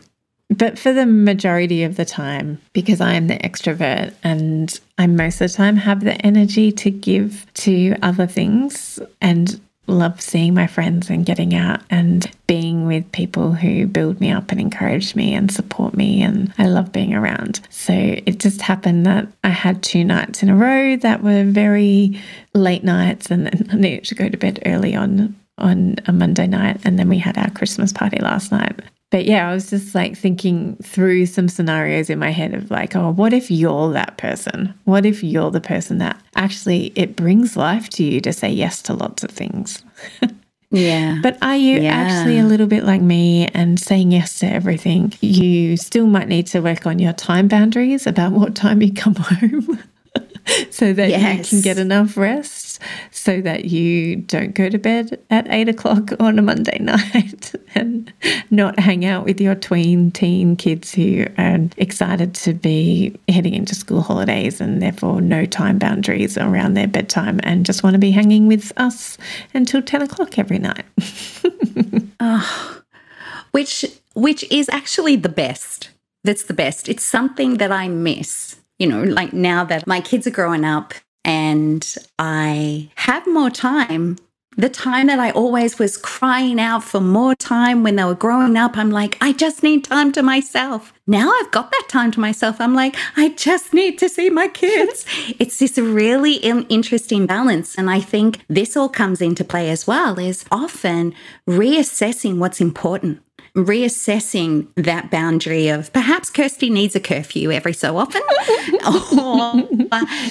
But 0.49 0.77
for 0.77 0.93
the 0.93 1.05
majority 1.05 1.84
of 1.84 1.95
the 1.95 2.05
time, 2.05 2.62
because 2.73 3.01
I 3.01 3.13
am 3.13 3.27
the 3.27 3.38
extrovert 3.38 4.13
and 4.23 4.79
I 4.97 5.08
most 5.08 5.41
of 5.41 5.49
the 5.51 5.58
time 5.58 5.75
have 5.77 6.03
the 6.03 6.13
energy 6.25 6.71
to 6.71 6.91
give 6.91 7.45
to 7.55 7.95
other 8.01 8.27
things 8.27 8.99
and 9.21 9.60
love 9.88 10.19
seeing 10.21 10.53
my 10.53 10.67
friends 10.67 11.10
and 11.10 11.25
getting 11.25 11.53
out 11.53 11.79
and 11.89 12.29
being 12.47 12.86
with 12.86 13.12
people 13.12 13.53
who 13.53 13.86
build 13.88 14.19
me 14.19 14.31
up 14.31 14.51
and 14.51 14.60
encourage 14.60 15.15
me 15.15 15.34
and 15.34 15.51
support 15.51 15.95
me. 15.95 16.21
And 16.21 16.53
I 16.58 16.67
love 16.67 16.91
being 16.91 17.13
around. 17.13 17.62
So 17.69 17.93
it 17.93 18.39
just 18.39 18.62
happened 18.62 19.05
that 19.05 19.27
I 19.43 19.49
had 19.49 19.84
two 19.84 20.03
nights 20.03 20.43
in 20.43 20.49
a 20.49 20.55
row 20.55 20.95
that 20.97 21.23
were 21.23 21.43
very 21.43 22.19
late 22.53 22.84
nights 22.84 23.29
and 23.29 23.47
then 23.47 23.69
I 23.71 23.75
needed 23.75 24.05
to 24.05 24.15
go 24.15 24.29
to 24.29 24.38
bed 24.38 24.62
early 24.65 24.95
on 24.95 25.36
on 25.57 25.95
a 26.05 26.11
Monday 26.11 26.47
night. 26.47 26.79
And 26.83 26.97
then 26.99 27.09
we 27.09 27.17
had 27.17 27.37
our 27.37 27.49
Christmas 27.51 27.93
party 27.93 28.19
last 28.19 28.51
night. 28.51 28.79
But 29.11 29.25
yeah, 29.25 29.49
I 29.49 29.53
was 29.53 29.69
just 29.69 29.95
like 29.95 30.17
thinking 30.17 30.75
through 30.83 31.27
some 31.27 31.47
scenarios 31.47 32.09
in 32.09 32.19
my 32.19 32.31
head 32.31 32.53
of 32.53 32.69
like, 32.71 32.95
oh, 32.95 33.11
what 33.11 33.33
if 33.33 33.49
you're 33.49 33.91
that 33.93 34.17
person? 34.17 34.73
What 34.83 35.05
if 35.05 35.23
you're 35.23 35.51
the 35.51 35.61
person 35.61 35.99
that 35.99 36.19
actually 36.35 36.87
it 36.95 37.15
brings 37.15 37.55
life 37.55 37.87
to 37.91 38.03
you 38.03 38.19
to 38.21 38.33
say 38.33 38.49
yes 38.49 38.81
to 38.83 38.93
lots 38.93 39.23
of 39.23 39.31
things? 39.31 39.83
Yeah. 40.71 41.19
But 41.21 41.37
are 41.41 41.55
you 41.55 41.79
Yeah. 41.79 41.93
actually 41.93 42.37
a 42.39 42.43
little 42.43 42.67
bit 42.67 42.83
like 42.83 42.99
me 42.99 43.47
and 43.53 43.79
saying 43.79 44.11
yes 44.11 44.39
to 44.39 44.47
everything? 44.47 45.13
You 45.21 45.77
still 45.77 46.05
might 46.07 46.27
need 46.27 46.47
to 46.47 46.59
work 46.59 46.85
on 46.85 46.99
your 46.99 47.13
time 47.13 47.47
boundaries 47.47 48.05
about 48.07 48.33
what 48.33 48.55
time 48.55 48.81
you 48.81 48.91
come 48.91 49.15
home. 49.19 49.79
so 50.69 50.93
that 50.93 51.10
you 51.10 51.43
can 51.43 51.62
get 51.62 51.77
enough 51.77 52.17
rest, 52.17 52.79
so 53.12 53.41
that 53.41 53.65
you 53.65 54.17
don't 54.17 54.53
go 54.53 54.69
to 54.69 54.77
bed 54.77 55.19
at 55.29 55.47
eight 55.49 55.69
o'clock 55.69 56.12
on 56.19 56.38
a 56.38 56.41
Monday 56.41 56.77
night 56.79 57.53
and 57.75 58.12
not 58.51 58.79
hang 58.79 59.05
out 59.05 59.25
with 59.25 59.41
your 59.41 59.55
tween 59.55 60.12
teen 60.12 60.55
kids 60.55 60.93
who 60.93 61.25
are 61.38 61.60
excited 61.77 62.34
to 62.36 62.53
be 62.53 63.17
heading 63.29 63.53
into 63.53 63.75
school 63.75 64.01
holidays 64.01 64.62
and 64.62 64.81
therefore 64.81 65.21
no 65.21 65.45
time 65.45 65.79
boundaries 65.79 66.38
around 66.38 66.73
their 66.73 66.88
bedtime 66.88 67.39
and 67.43 67.65
just 67.65 67.84
want 67.84 67.93
to 67.93 67.99
be 67.99 68.12
hanging 68.12 68.47
with 68.47 68.71
us 68.77 69.17
until 69.53 69.81
10 69.81 70.01
o'clock 70.03 70.38
every 70.38 70.60
night. 70.60 70.86
Ah, 72.19 72.81
which 73.51 73.86
which 74.13 74.49
is 74.51 74.69
actually 74.69 75.15
the 75.15 75.29
best. 75.29 75.89
That's 76.23 76.43
the 76.43 76.53
best. 76.53 76.89
It's 76.89 77.03
something 77.03 77.58
that 77.58 77.71
I 77.71 77.88
miss. 77.88 78.54
You 78.79 78.88
know, 78.88 79.03
like 79.03 79.33
now 79.33 79.63
that 79.65 79.88
my 79.88 80.01
kids 80.01 80.27
are 80.27 80.31
growing 80.31 80.65
up 80.65 80.93
and 81.23 81.95
I 82.19 82.89
have 82.95 83.25
more 83.27 83.49
time. 83.49 84.17
The 84.57 84.69
time 84.69 85.07
that 85.07 85.19
I 85.19 85.31
always 85.31 85.77
was 85.77 85.97
crying 85.97 86.61
out 86.61 86.81
for 86.81 87.01
more 87.01 87.35
time 87.35 87.83
when 87.83 87.97
they 87.97 88.05
were 88.05 88.15
growing 88.15 88.55
up, 88.55 88.77
I'm 88.77 88.89
like, 88.89 89.17
I 89.19 89.33
just 89.33 89.63
need 89.63 89.83
time 89.83 90.13
to 90.13 90.23
myself. 90.23 90.93
Now 91.07 91.29
I've 91.29 91.51
got 91.51 91.71
that 91.71 91.88
time 91.89 92.09
to 92.11 92.21
myself. 92.21 92.61
I'm 92.61 92.73
like, 92.73 92.95
I 93.17 93.29
just 93.29 93.73
need 93.73 93.97
to 93.99 94.07
see 94.07 94.29
my 94.29 94.47
kids. 94.47 95.05
it's 95.39 95.59
this 95.59 95.77
really 95.77 96.35
interesting 96.35 97.25
balance. 97.25 97.75
And 97.75 97.89
I 97.89 97.99
think 97.99 98.45
this 98.47 98.77
all 98.77 98.88
comes 98.88 99.19
into 99.19 99.43
play 99.43 99.69
as 99.69 99.85
well 99.85 100.17
is 100.17 100.45
often 100.51 101.13
reassessing 101.49 102.38
what's 102.38 102.61
important 102.61 103.24
reassessing 103.55 104.67
that 104.75 105.09
boundary 105.09 105.67
of 105.69 105.91
perhaps 105.93 106.29
Kirsty 106.29 106.69
needs 106.69 106.95
a 106.95 106.99
curfew 106.99 107.51
every 107.51 107.73
so 107.73 107.97
often, 107.97 108.21
or 108.87 109.63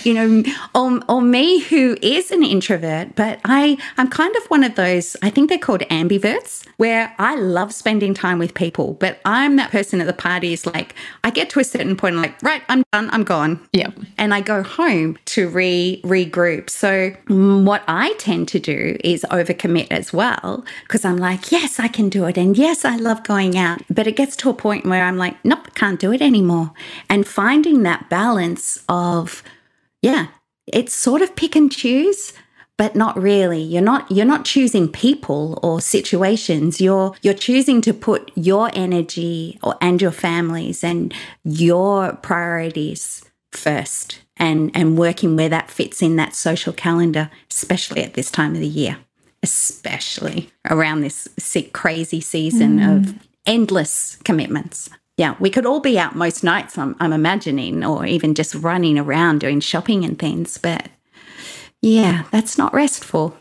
you 0.02 0.14
know, 0.14 0.42
or, 0.74 1.00
or 1.08 1.22
me 1.22 1.60
who 1.60 1.96
is 2.02 2.30
an 2.30 2.42
introvert, 2.42 3.14
but 3.16 3.40
I 3.44 3.78
I'm 3.96 4.08
kind 4.08 4.34
of 4.37 4.44
one 4.46 4.64
of 4.64 4.74
those. 4.74 5.16
I 5.22 5.30
think 5.30 5.48
they're 5.48 5.58
called 5.58 5.80
ambiverts, 5.82 6.66
where 6.76 7.14
I 7.18 7.37
love 7.37 7.72
spending 7.72 8.14
time 8.14 8.38
with 8.38 8.54
people, 8.54 8.94
but 8.94 9.20
I'm 9.24 9.56
that 9.56 9.70
person 9.70 10.00
at 10.00 10.06
the 10.06 10.12
party 10.12 10.52
is 10.52 10.66
like 10.66 10.94
I 11.22 11.30
get 11.30 11.50
to 11.50 11.60
a 11.60 11.64
certain 11.64 11.96
point, 11.96 12.16
I'm 12.16 12.22
like 12.22 12.42
right, 12.42 12.62
I'm 12.68 12.82
done, 12.92 13.08
I'm 13.10 13.24
gone, 13.24 13.60
Yeah. 13.72 13.90
and 14.18 14.34
I 14.34 14.40
go 14.40 14.62
home 14.62 15.18
to 15.26 15.48
re 15.48 16.00
regroup. 16.04 16.68
So 16.70 17.10
what 17.28 17.82
I 17.88 18.12
tend 18.14 18.48
to 18.48 18.58
do 18.58 18.96
is 19.02 19.24
overcommit 19.30 19.88
as 19.90 20.12
well 20.12 20.64
because 20.82 21.04
I'm 21.04 21.16
like, 21.16 21.50
yes, 21.50 21.80
I 21.80 21.88
can 21.88 22.08
do 22.08 22.24
it, 22.26 22.37
and 22.37 22.56
yes, 22.56 22.84
I 22.84 22.96
love 22.96 23.13
going 23.22 23.57
out. 23.57 23.83
But 23.88 24.07
it 24.07 24.16
gets 24.16 24.35
to 24.37 24.50
a 24.50 24.55
point 24.55 24.87
where 24.87 25.05
I'm 25.05 25.16
like, 25.18 25.37
nope, 25.44 25.74
can't 25.74 26.00
do 26.00 26.12
it 26.12 26.20
anymore. 26.20 26.72
And 27.09 27.27
finding 27.27 27.83
that 27.83 28.11
balance 28.11 28.83
of, 28.88 29.42
yeah, 30.03 30.29
it's 30.66 30.94
sort 30.94 31.22
of 31.22 31.37
pick 31.37 31.55
and 31.55 31.70
choose. 31.70 32.33
But 32.77 32.96
not 32.96 33.16
really. 33.16 33.62
You're 33.62 33.83
not 33.83 34.11
you're 34.11 34.27
not 34.27 34.44
choosing 34.44 34.88
people 34.88 35.61
or 35.62 35.81
situations. 35.81 36.81
You're 36.81 37.14
you're 37.22 37.33
choosing 37.33 37.81
to 37.83 37.94
put 37.94 38.33
your 38.35 38.68
energy 38.74 39.61
or, 39.62 39.77
and 39.81 40.03
your 40.03 40.11
families 40.11 40.83
and 40.83 41.14
your 41.44 42.14
priorities 42.14 43.24
first 43.53 44.20
and 44.37 44.70
and 44.74 44.98
working 44.98 45.37
where 45.37 45.48
that 45.48 45.70
fits 45.70 46.03
in 46.03 46.16
that 46.16 46.35
social 46.35 46.72
calendar 46.72 47.31
especially 47.50 48.03
at 48.03 48.14
this 48.14 48.31
time 48.31 48.55
of 48.55 48.61
the 48.61 48.66
year 48.66 48.98
especially 49.44 50.50
around 50.68 51.02
this 51.02 51.28
sick 51.38 51.72
crazy 51.72 52.20
season 52.20 52.80
of 52.80 53.02
mm. 53.02 53.18
endless 53.46 54.16
commitments. 54.24 54.90
Yeah 55.16 55.37
we 55.38 55.50
could 55.50 55.66
all 55.66 55.80
be 55.80 55.96
out 55.96 56.16
most 56.16 56.42
nights 56.42 56.76
I'm, 56.76 56.96
I'm 56.98 57.12
imagining 57.12 57.85
or 57.85 58.04
even 58.04 58.35
just 58.35 58.54
running 58.57 58.98
around 58.98 59.38
doing 59.40 59.61
shopping 59.61 60.04
and 60.04 60.18
things 60.18 60.59
but 60.59 60.88
yeah 61.83 62.24
that's 62.33 62.59
not 62.59 62.74
restful. 62.74 63.37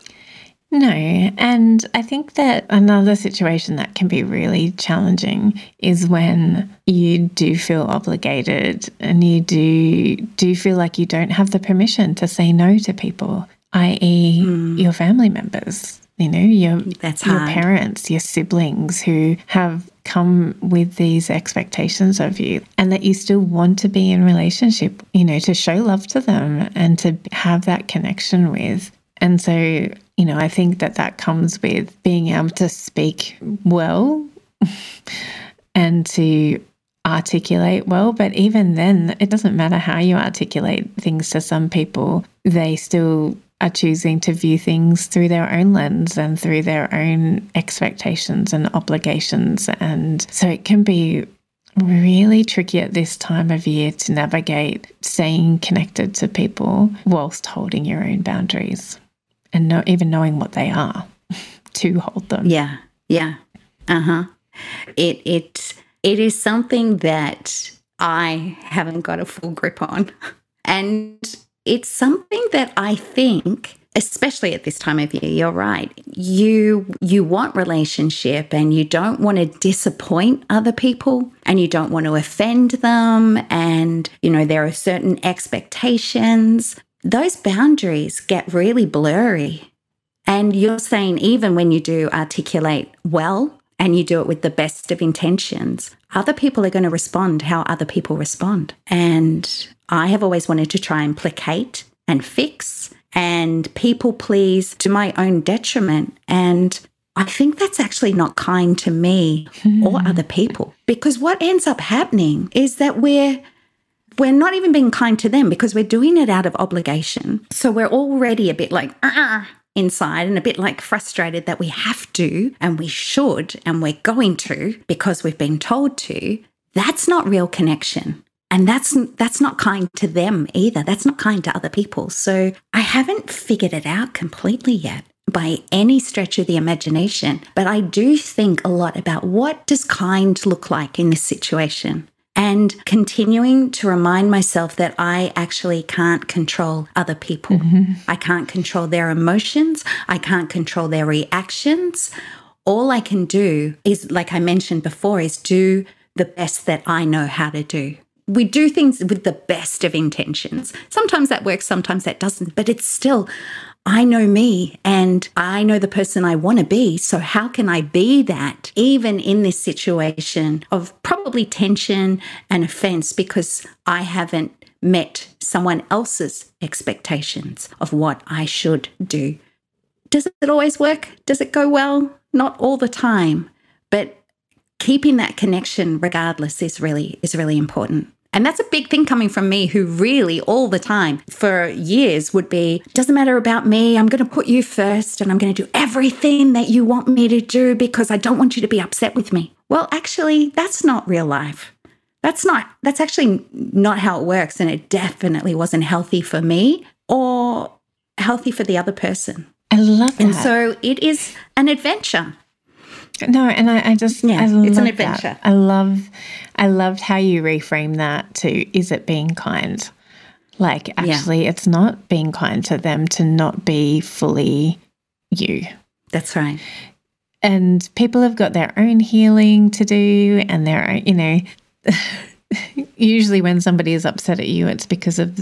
No. 0.74 0.88
And 0.88 1.86
I 1.94 2.02
think 2.02 2.34
that 2.34 2.66
another 2.68 3.14
situation 3.14 3.76
that 3.76 3.94
can 3.94 4.08
be 4.08 4.24
really 4.24 4.72
challenging 4.72 5.60
is 5.78 6.08
when 6.08 6.68
you 6.84 7.28
do 7.28 7.56
feel 7.56 7.82
obligated 7.82 8.88
and 8.98 9.22
you 9.22 9.40
do 9.40 10.16
do 10.16 10.56
feel 10.56 10.76
like 10.76 10.98
you 10.98 11.06
don't 11.06 11.30
have 11.30 11.52
the 11.52 11.60
permission 11.60 12.16
to 12.16 12.26
say 12.26 12.52
no 12.52 12.76
to 12.78 12.92
people, 12.92 13.48
i.e. 13.74 14.42
Hmm. 14.42 14.76
your 14.78 14.92
family 14.92 15.28
members. 15.28 16.00
You 16.16 16.28
know, 16.28 16.38
your, 16.38 16.80
That's 17.00 17.26
your 17.26 17.38
hard. 17.38 17.50
parents, 17.50 18.08
your 18.08 18.20
siblings 18.20 19.02
who 19.02 19.36
have 19.46 19.90
come 20.04 20.54
with 20.60 20.94
these 20.94 21.28
expectations 21.28 22.20
of 22.20 22.38
you 22.38 22.62
and 22.78 22.92
that 22.92 23.02
you 23.02 23.14
still 23.14 23.40
want 23.40 23.80
to 23.80 23.88
be 23.88 24.12
in 24.12 24.24
relationship, 24.24 25.02
you 25.12 25.24
know, 25.24 25.40
to 25.40 25.54
show 25.54 25.74
love 25.74 26.06
to 26.08 26.20
them 26.20 26.70
and 26.76 26.98
to 27.00 27.16
have 27.32 27.64
that 27.64 27.88
connection 27.88 28.52
with. 28.52 28.92
And 29.16 29.40
so, 29.40 29.52
you 29.52 30.24
know, 30.24 30.38
I 30.38 30.46
think 30.46 30.78
that 30.78 30.94
that 30.96 31.18
comes 31.18 31.60
with 31.60 32.00
being 32.04 32.28
able 32.28 32.50
to 32.50 32.68
speak 32.68 33.36
well 33.64 34.24
and 35.74 36.06
to 36.06 36.60
articulate 37.06 37.88
well. 37.88 38.12
But 38.12 38.34
even 38.34 38.74
then, 38.74 39.16
it 39.18 39.30
doesn't 39.30 39.56
matter 39.56 39.78
how 39.78 39.98
you 39.98 40.16
articulate 40.16 40.88
things 40.96 41.30
to 41.30 41.40
some 41.40 41.68
people, 41.68 42.24
they 42.44 42.76
still 42.76 43.36
are 43.64 43.70
choosing 43.70 44.20
to 44.20 44.32
view 44.34 44.58
things 44.58 45.06
through 45.06 45.28
their 45.28 45.50
own 45.50 45.72
lens 45.72 46.18
and 46.18 46.38
through 46.38 46.60
their 46.62 46.92
own 46.94 47.50
expectations 47.54 48.52
and 48.52 48.68
obligations. 48.74 49.70
And 49.80 50.20
so 50.30 50.46
it 50.46 50.66
can 50.66 50.82
be 50.82 51.24
really 51.82 52.44
tricky 52.44 52.80
at 52.80 52.92
this 52.92 53.16
time 53.16 53.50
of 53.50 53.66
year 53.66 53.90
to 53.90 54.12
navigate 54.12 54.92
staying 55.00 55.60
connected 55.60 56.14
to 56.14 56.28
people 56.28 56.90
whilst 57.06 57.46
holding 57.46 57.86
your 57.86 58.04
own 58.04 58.20
boundaries 58.20 59.00
and 59.54 59.66
not 59.66 59.88
even 59.88 60.10
knowing 60.10 60.38
what 60.38 60.52
they 60.52 60.70
are 60.70 61.06
to 61.72 62.00
hold 62.00 62.28
them. 62.28 62.44
Yeah, 62.44 62.76
yeah, 63.08 63.36
uh 63.88 64.00
huh. 64.00 64.24
It 64.96 65.22
it 65.24 65.74
it 66.02 66.18
is 66.18 66.40
something 66.40 66.98
that 66.98 67.72
I 67.98 68.58
haven't 68.60 69.00
got 69.00 69.20
a 69.20 69.24
full 69.24 69.52
grip 69.52 69.80
on, 69.80 70.12
and 70.66 71.18
it's 71.64 71.88
something 71.88 72.44
that 72.52 72.72
I 72.76 72.94
think, 72.96 73.78
especially 73.96 74.54
at 74.54 74.64
this 74.64 74.78
time 74.78 74.98
of 74.98 75.14
year, 75.14 75.30
you're 75.30 75.52
right. 75.52 75.92
You 76.06 76.86
you 77.00 77.24
want 77.24 77.56
relationship, 77.56 78.54
and 78.54 78.74
you 78.74 78.84
don't 78.84 79.20
want 79.20 79.38
to 79.38 79.46
disappoint 79.46 80.44
other 80.50 80.72
people, 80.72 81.32
and 81.44 81.60
you 81.60 81.68
don't 81.68 81.90
want 81.90 82.06
to 82.06 82.16
offend 82.16 82.72
them, 82.72 83.38
and 83.50 84.10
you 84.22 84.30
know 84.30 84.44
there 84.44 84.64
are 84.66 84.72
certain 84.72 85.24
expectations. 85.24 86.76
Those 87.04 87.36
boundaries 87.36 88.20
get 88.20 88.52
really 88.52 88.86
blurry 88.86 89.70
And 90.26 90.56
you're 90.56 90.78
saying, 90.78 91.18
even 91.18 91.54
when 91.54 91.70
you 91.70 91.80
do 91.80 92.08
articulate 92.12 92.90
well 93.04 93.60
and 93.78 93.96
you 93.96 94.04
do 94.04 94.20
it 94.20 94.26
with 94.26 94.42
the 94.42 94.50
best 94.50 94.90
of 94.92 95.02
intentions, 95.02 95.94
other 96.14 96.32
people 96.32 96.64
are 96.64 96.70
going 96.70 96.84
to 96.84 96.90
respond 96.90 97.42
how 97.42 97.62
other 97.62 97.84
people 97.84 98.16
respond. 98.16 98.74
And 98.86 99.68
I 99.88 100.06
have 100.08 100.22
always 100.22 100.48
wanted 100.48 100.70
to 100.70 100.78
try 100.78 101.02
and 101.02 101.16
placate 101.16 101.84
and 102.06 102.24
fix 102.24 102.92
and 103.12 103.72
people 103.74 104.12
please 104.12 104.74
to 104.76 104.88
my 104.88 105.12
own 105.16 105.40
detriment. 105.40 106.16
And 106.26 106.78
I 107.16 107.24
think 107.24 107.58
that's 107.58 107.78
actually 107.78 108.12
not 108.12 108.36
kind 108.36 108.76
to 108.78 108.90
me 108.90 109.48
or 109.84 110.00
other 110.04 110.24
people 110.24 110.74
because 110.86 111.18
what 111.18 111.40
ends 111.40 111.66
up 111.66 111.80
happening 111.80 112.50
is 112.52 112.76
that 112.76 113.00
we're 113.00 113.40
we're 114.18 114.32
not 114.32 114.54
even 114.54 114.72
being 114.72 114.90
kind 114.90 115.18
to 115.18 115.28
them 115.28 115.48
because 115.48 115.74
we're 115.74 115.84
doing 115.84 116.16
it 116.16 116.28
out 116.28 116.46
of 116.46 116.54
obligation. 116.56 117.44
So 117.50 117.70
we're 117.70 117.88
already 117.88 118.50
a 118.50 118.54
bit 118.54 118.72
like 118.72 118.92
ah 119.02 119.48
inside 119.74 120.26
and 120.26 120.38
a 120.38 120.42
bit 120.42 120.58
like 120.58 120.80
frustrated 120.80 121.46
that 121.46 121.58
we 121.58 121.68
have 121.68 122.12
to 122.14 122.54
and 122.60 122.78
we 122.78 122.88
should 122.88 123.60
and 123.66 123.82
we're 123.82 123.98
going 124.02 124.36
to 124.36 124.80
because 124.86 125.22
we've 125.22 125.38
been 125.38 125.58
told 125.58 125.96
to. 125.98 126.38
That's 126.74 127.08
not 127.08 127.28
real 127.28 127.48
connection. 127.48 128.24
And 128.50 128.68
that's 128.68 128.96
that's 129.16 129.40
not 129.40 129.58
kind 129.58 129.88
to 129.96 130.06
them 130.06 130.46
either. 130.54 130.84
That's 130.84 131.04
not 131.04 131.18
kind 131.18 131.42
to 131.44 131.56
other 131.56 131.68
people. 131.68 132.10
So 132.10 132.52
I 132.72 132.80
haven't 132.80 133.30
figured 133.30 133.72
it 133.72 133.86
out 133.86 134.14
completely 134.14 134.74
yet 134.74 135.04
by 135.30 135.58
any 135.72 135.98
stretch 135.98 136.38
of 136.38 136.46
the 136.46 136.56
imagination, 136.56 137.40
but 137.54 137.66
I 137.66 137.80
do 137.80 138.16
think 138.16 138.64
a 138.64 138.68
lot 138.68 138.96
about 138.96 139.24
what 139.24 139.66
does 139.66 139.84
kind 139.84 140.44
look 140.46 140.70
like 140.70 140.98
in 140.98 141.10
this 141.10 141.22
situation? 141.22 142.08
And 142.36 142.84
continuing 142.84 143.70
to 143.72 143.88
remind 143.88 144.30
myself 144.30 144.74
that 144.76 144.94
I 144.98 145.32
actually 145.36 145.84
can't 145.84 146.26
control 146.26 146.88
other 146.96 147.14
people. 147.14 147.58
Mm-hmm. 147.58 147.92
I 148.08 148.16
can't 148.16 148.48
control 148.48 148.88
their 148.88 149.10
emotions. 149.10 149.84
I 150.08 150.18
can't 150.18 150.50
control 150.50 150.88
their 150.88 151.06
reactions. 151.06 152.10
All 152.64 152.90
I 152.90 153.00
can 153.00 153.24
do 153.24 153.76
is, 153.84 154.10
like 154.10 154.32
I 154.32 154.40
mentioned 154.40 154.82
before, 154.82 155.20
is 155.20 155.36
do 155.36 155.84
the 156.16 156.24
best 156.24 156.66
that 156.66 156.82
I 156.86 157.04
know 157.04 157.26
how 157.26 157.50
to 157.50 157.62
do 157.62 157.96
we 158.26 158.44
do 158.44 158.68
things 158.68 159.00
with 159.00 159.24
the 159.24 159.32
best 159.32 159.84
of 159.84 159.94
intentions. 159.94 160.72
Sometimes 160.88 161.28
that 161.28 161.44
works, 161.44 161.66
sometimes 161.66 162.04
that 162.04 162.20
doesn't, 162.20 162.54
but 162.54 162.68
it's 162.68 162.86
still, 162.86 163.28
I 163.86 164.04
know 164.04 164.26
me 164.26 164.78
and 164.82 165.28
I 165.36 165.62
know 165.62 165.78
the 165.78 165.88
person 165.88 166.24
I 166.24 166.36
want 166.36 166.58
to 166.58 166.64
be. 166.64 166.96
So, 166.96 167.18
how 167.18 167.48
can 167.48 167.68
I 167.68 167.82
be 167.82 168.22
that 168.22 168.72
even 168.74 169.20
in 169.20 169.42
this 169.42 169.58
situation 169.58 170.64
of 170.70 171.00
probably 171.02 171.44
tension 171.44 172.20
and 172.48 172.64
offense 172.64 173.12
because 173.12 173.66
I 173.86 174.02
haven't 174.02 174.52
met 174.80 175.28
someone 175.40 175.82
else's 175.90 176.52
expectations 176.62 177.68
of 177.80 177.92
what 177.92 178.22
I 178.26 178.46
should 178.46 178.88
do? 179.04 179.38
Does 180.08 180.26
it 180.26 180.48
always 180.48 180.78
work? 180.78 181.08
Does 181.26 181.40
it 181.40 181.52
go 181.52 181.68
well? 181.68 182.10
Not 182.32 182.58
all 182.58 182.78
the 182.78 182.88
time, 182.88 183.50
but 183.90 184.16
keeping 184.78 185.16
that 185.18 185.36
connection 185.36 185.98
regardless 186.00 186.62
is 186.62 186.80
really 186.80 187.18
is 187.22 187.34
really 187.34 187.58
important. 187.58 188.13
And 188.34 188.44
that's 188.44 188.60
a 188.60 188.64
big 188.64 188.90
thing 188.90 189.06
coming 189.06 189.28
from 189.28 189.48
me, 189.48 189.66
who 189.66 189.86
really 189.86 190.40
all 190.42 190.66
the 190.68 190.80
time 190.80 191.18
for 191.30 191.68
years 191.68 192.34
would 192.34 192.48
be, 192.48 192.82
doesn't 192.92 193.14
matter 193.14 193.36
about 193.36 193.64
me. 193.64 193.96
I'm 193.96 194.08
going 194.08 194.22
to 194.22 194.30
put 194.30 194.48
you 194.48 194.62
first 194.62 195.20
and 195.20 195.30
I'm 195.30 195.38
going 195.38 195.54
to 195.54 195.62
do 195.62 195.70
everything 195.72 196.52
that 196.54 196.68
you 196.68 196.84
want 196.84 197.06
me 197.06 197.28
to 197.28 197.40
do 197.40 197.76
because 197.76 198.10
I 198.10 198.16
don't 198.16 198.36
want 198.36 198.56
you 198.56 198.60
to 198.60 198.68
be 198.68 198.80
upset 198.80 199.14
with 199.14 199.32
me. 199.32 199.54
Well, 199.68 199.88
actually, 199.92 200.48
that's 200.48 200.84
not 200.84 201.08
real 201.08 201.26
life. 201.26 201.72
That's 202.24 202.44
not, 202.44 202.68
that's 202.82 203.00
actually 203.00 203.46
not 203.52 204.00
how 204.00 204.20
it 204.20 204.26
works. 204.26 204.60
And 204.60 204.68
it 204.68 204.88
definitely 204.88 205.54
wasn't 205.54 205.84
healthy 205.84 206.20
for 206.20 206.42
me 206.42 206.84
or 207.08 207.72
healthy 208.18 208.50
for 208.50 208.64
the 208.64 208.78
other 208.78 208.92
person. 208.92 209.46
I 209.70 209.76
love 209.76 210.16
that. 210.18 210.24
And 210.24 210.34
so 210.34 210.76
it 210.82 211.00
is 211.00 211.36
an 211.56 211.68
adventure. 211.68 212.34
No, 213.26 213.48
and 213.48 213.70
I, 213.70 213.92
I 213.92 213.96
just 213.96 214.24
yeah, 214.24 214.40
I 214.40 214.44
it's 214.66 214.78
an 214.78 214.86
adventure. 214.86 215.22
That. 215.22 215.40
I 215.42 215.52
love 215.52 216.10
I 216.56 216.66
loved 216.68 217.00
how 217.00 217.16
you 217.16 217.42
reframe 217.42 217.96
that 217.96 218.34
to 218.36 218.78
is 218.78 218.90
it 218.90 219.06
being 219.06 219.30
kind? 219.30 219.88
Like 220.58 220.90
actually 220.98 221.44
yeah. 221.44 221.50
it's 221.50 221.66
not 221.66 222.08
being 222.08 222.32
kind 222.32 222.64
to 222.66 222.78
them 222.78 223.06
to 223.08 223.24
not 223.24 223.64
be 223.64 224.00
fully 224.00 224.78
you. 225.30 225.66
That's 226.10 226.36
right. 226.36 226.58
And 227.42 227.88
people 227.94 228.22
have 228.22 228.36
got 228.36 228.52
their 228.52 228.72
own 228.76 229.00
healing 229.00 229.70
to 229.72 229.84
do 229.84 230.44
and 230.48 230.66
their 230.66 230.88
own, 230.88 231.02
you 231.06 231.14
know 231.14 231.40
usually 232.96 233.42
when 233.42 233.60
somebody 233.60 233.92
is 233.92 234.06
upset 234.06 234.38
at 234.38 234.48
you 234.48 234.68
it's 234.68 234.86
because 234.86 235.18
of 235.18 235.38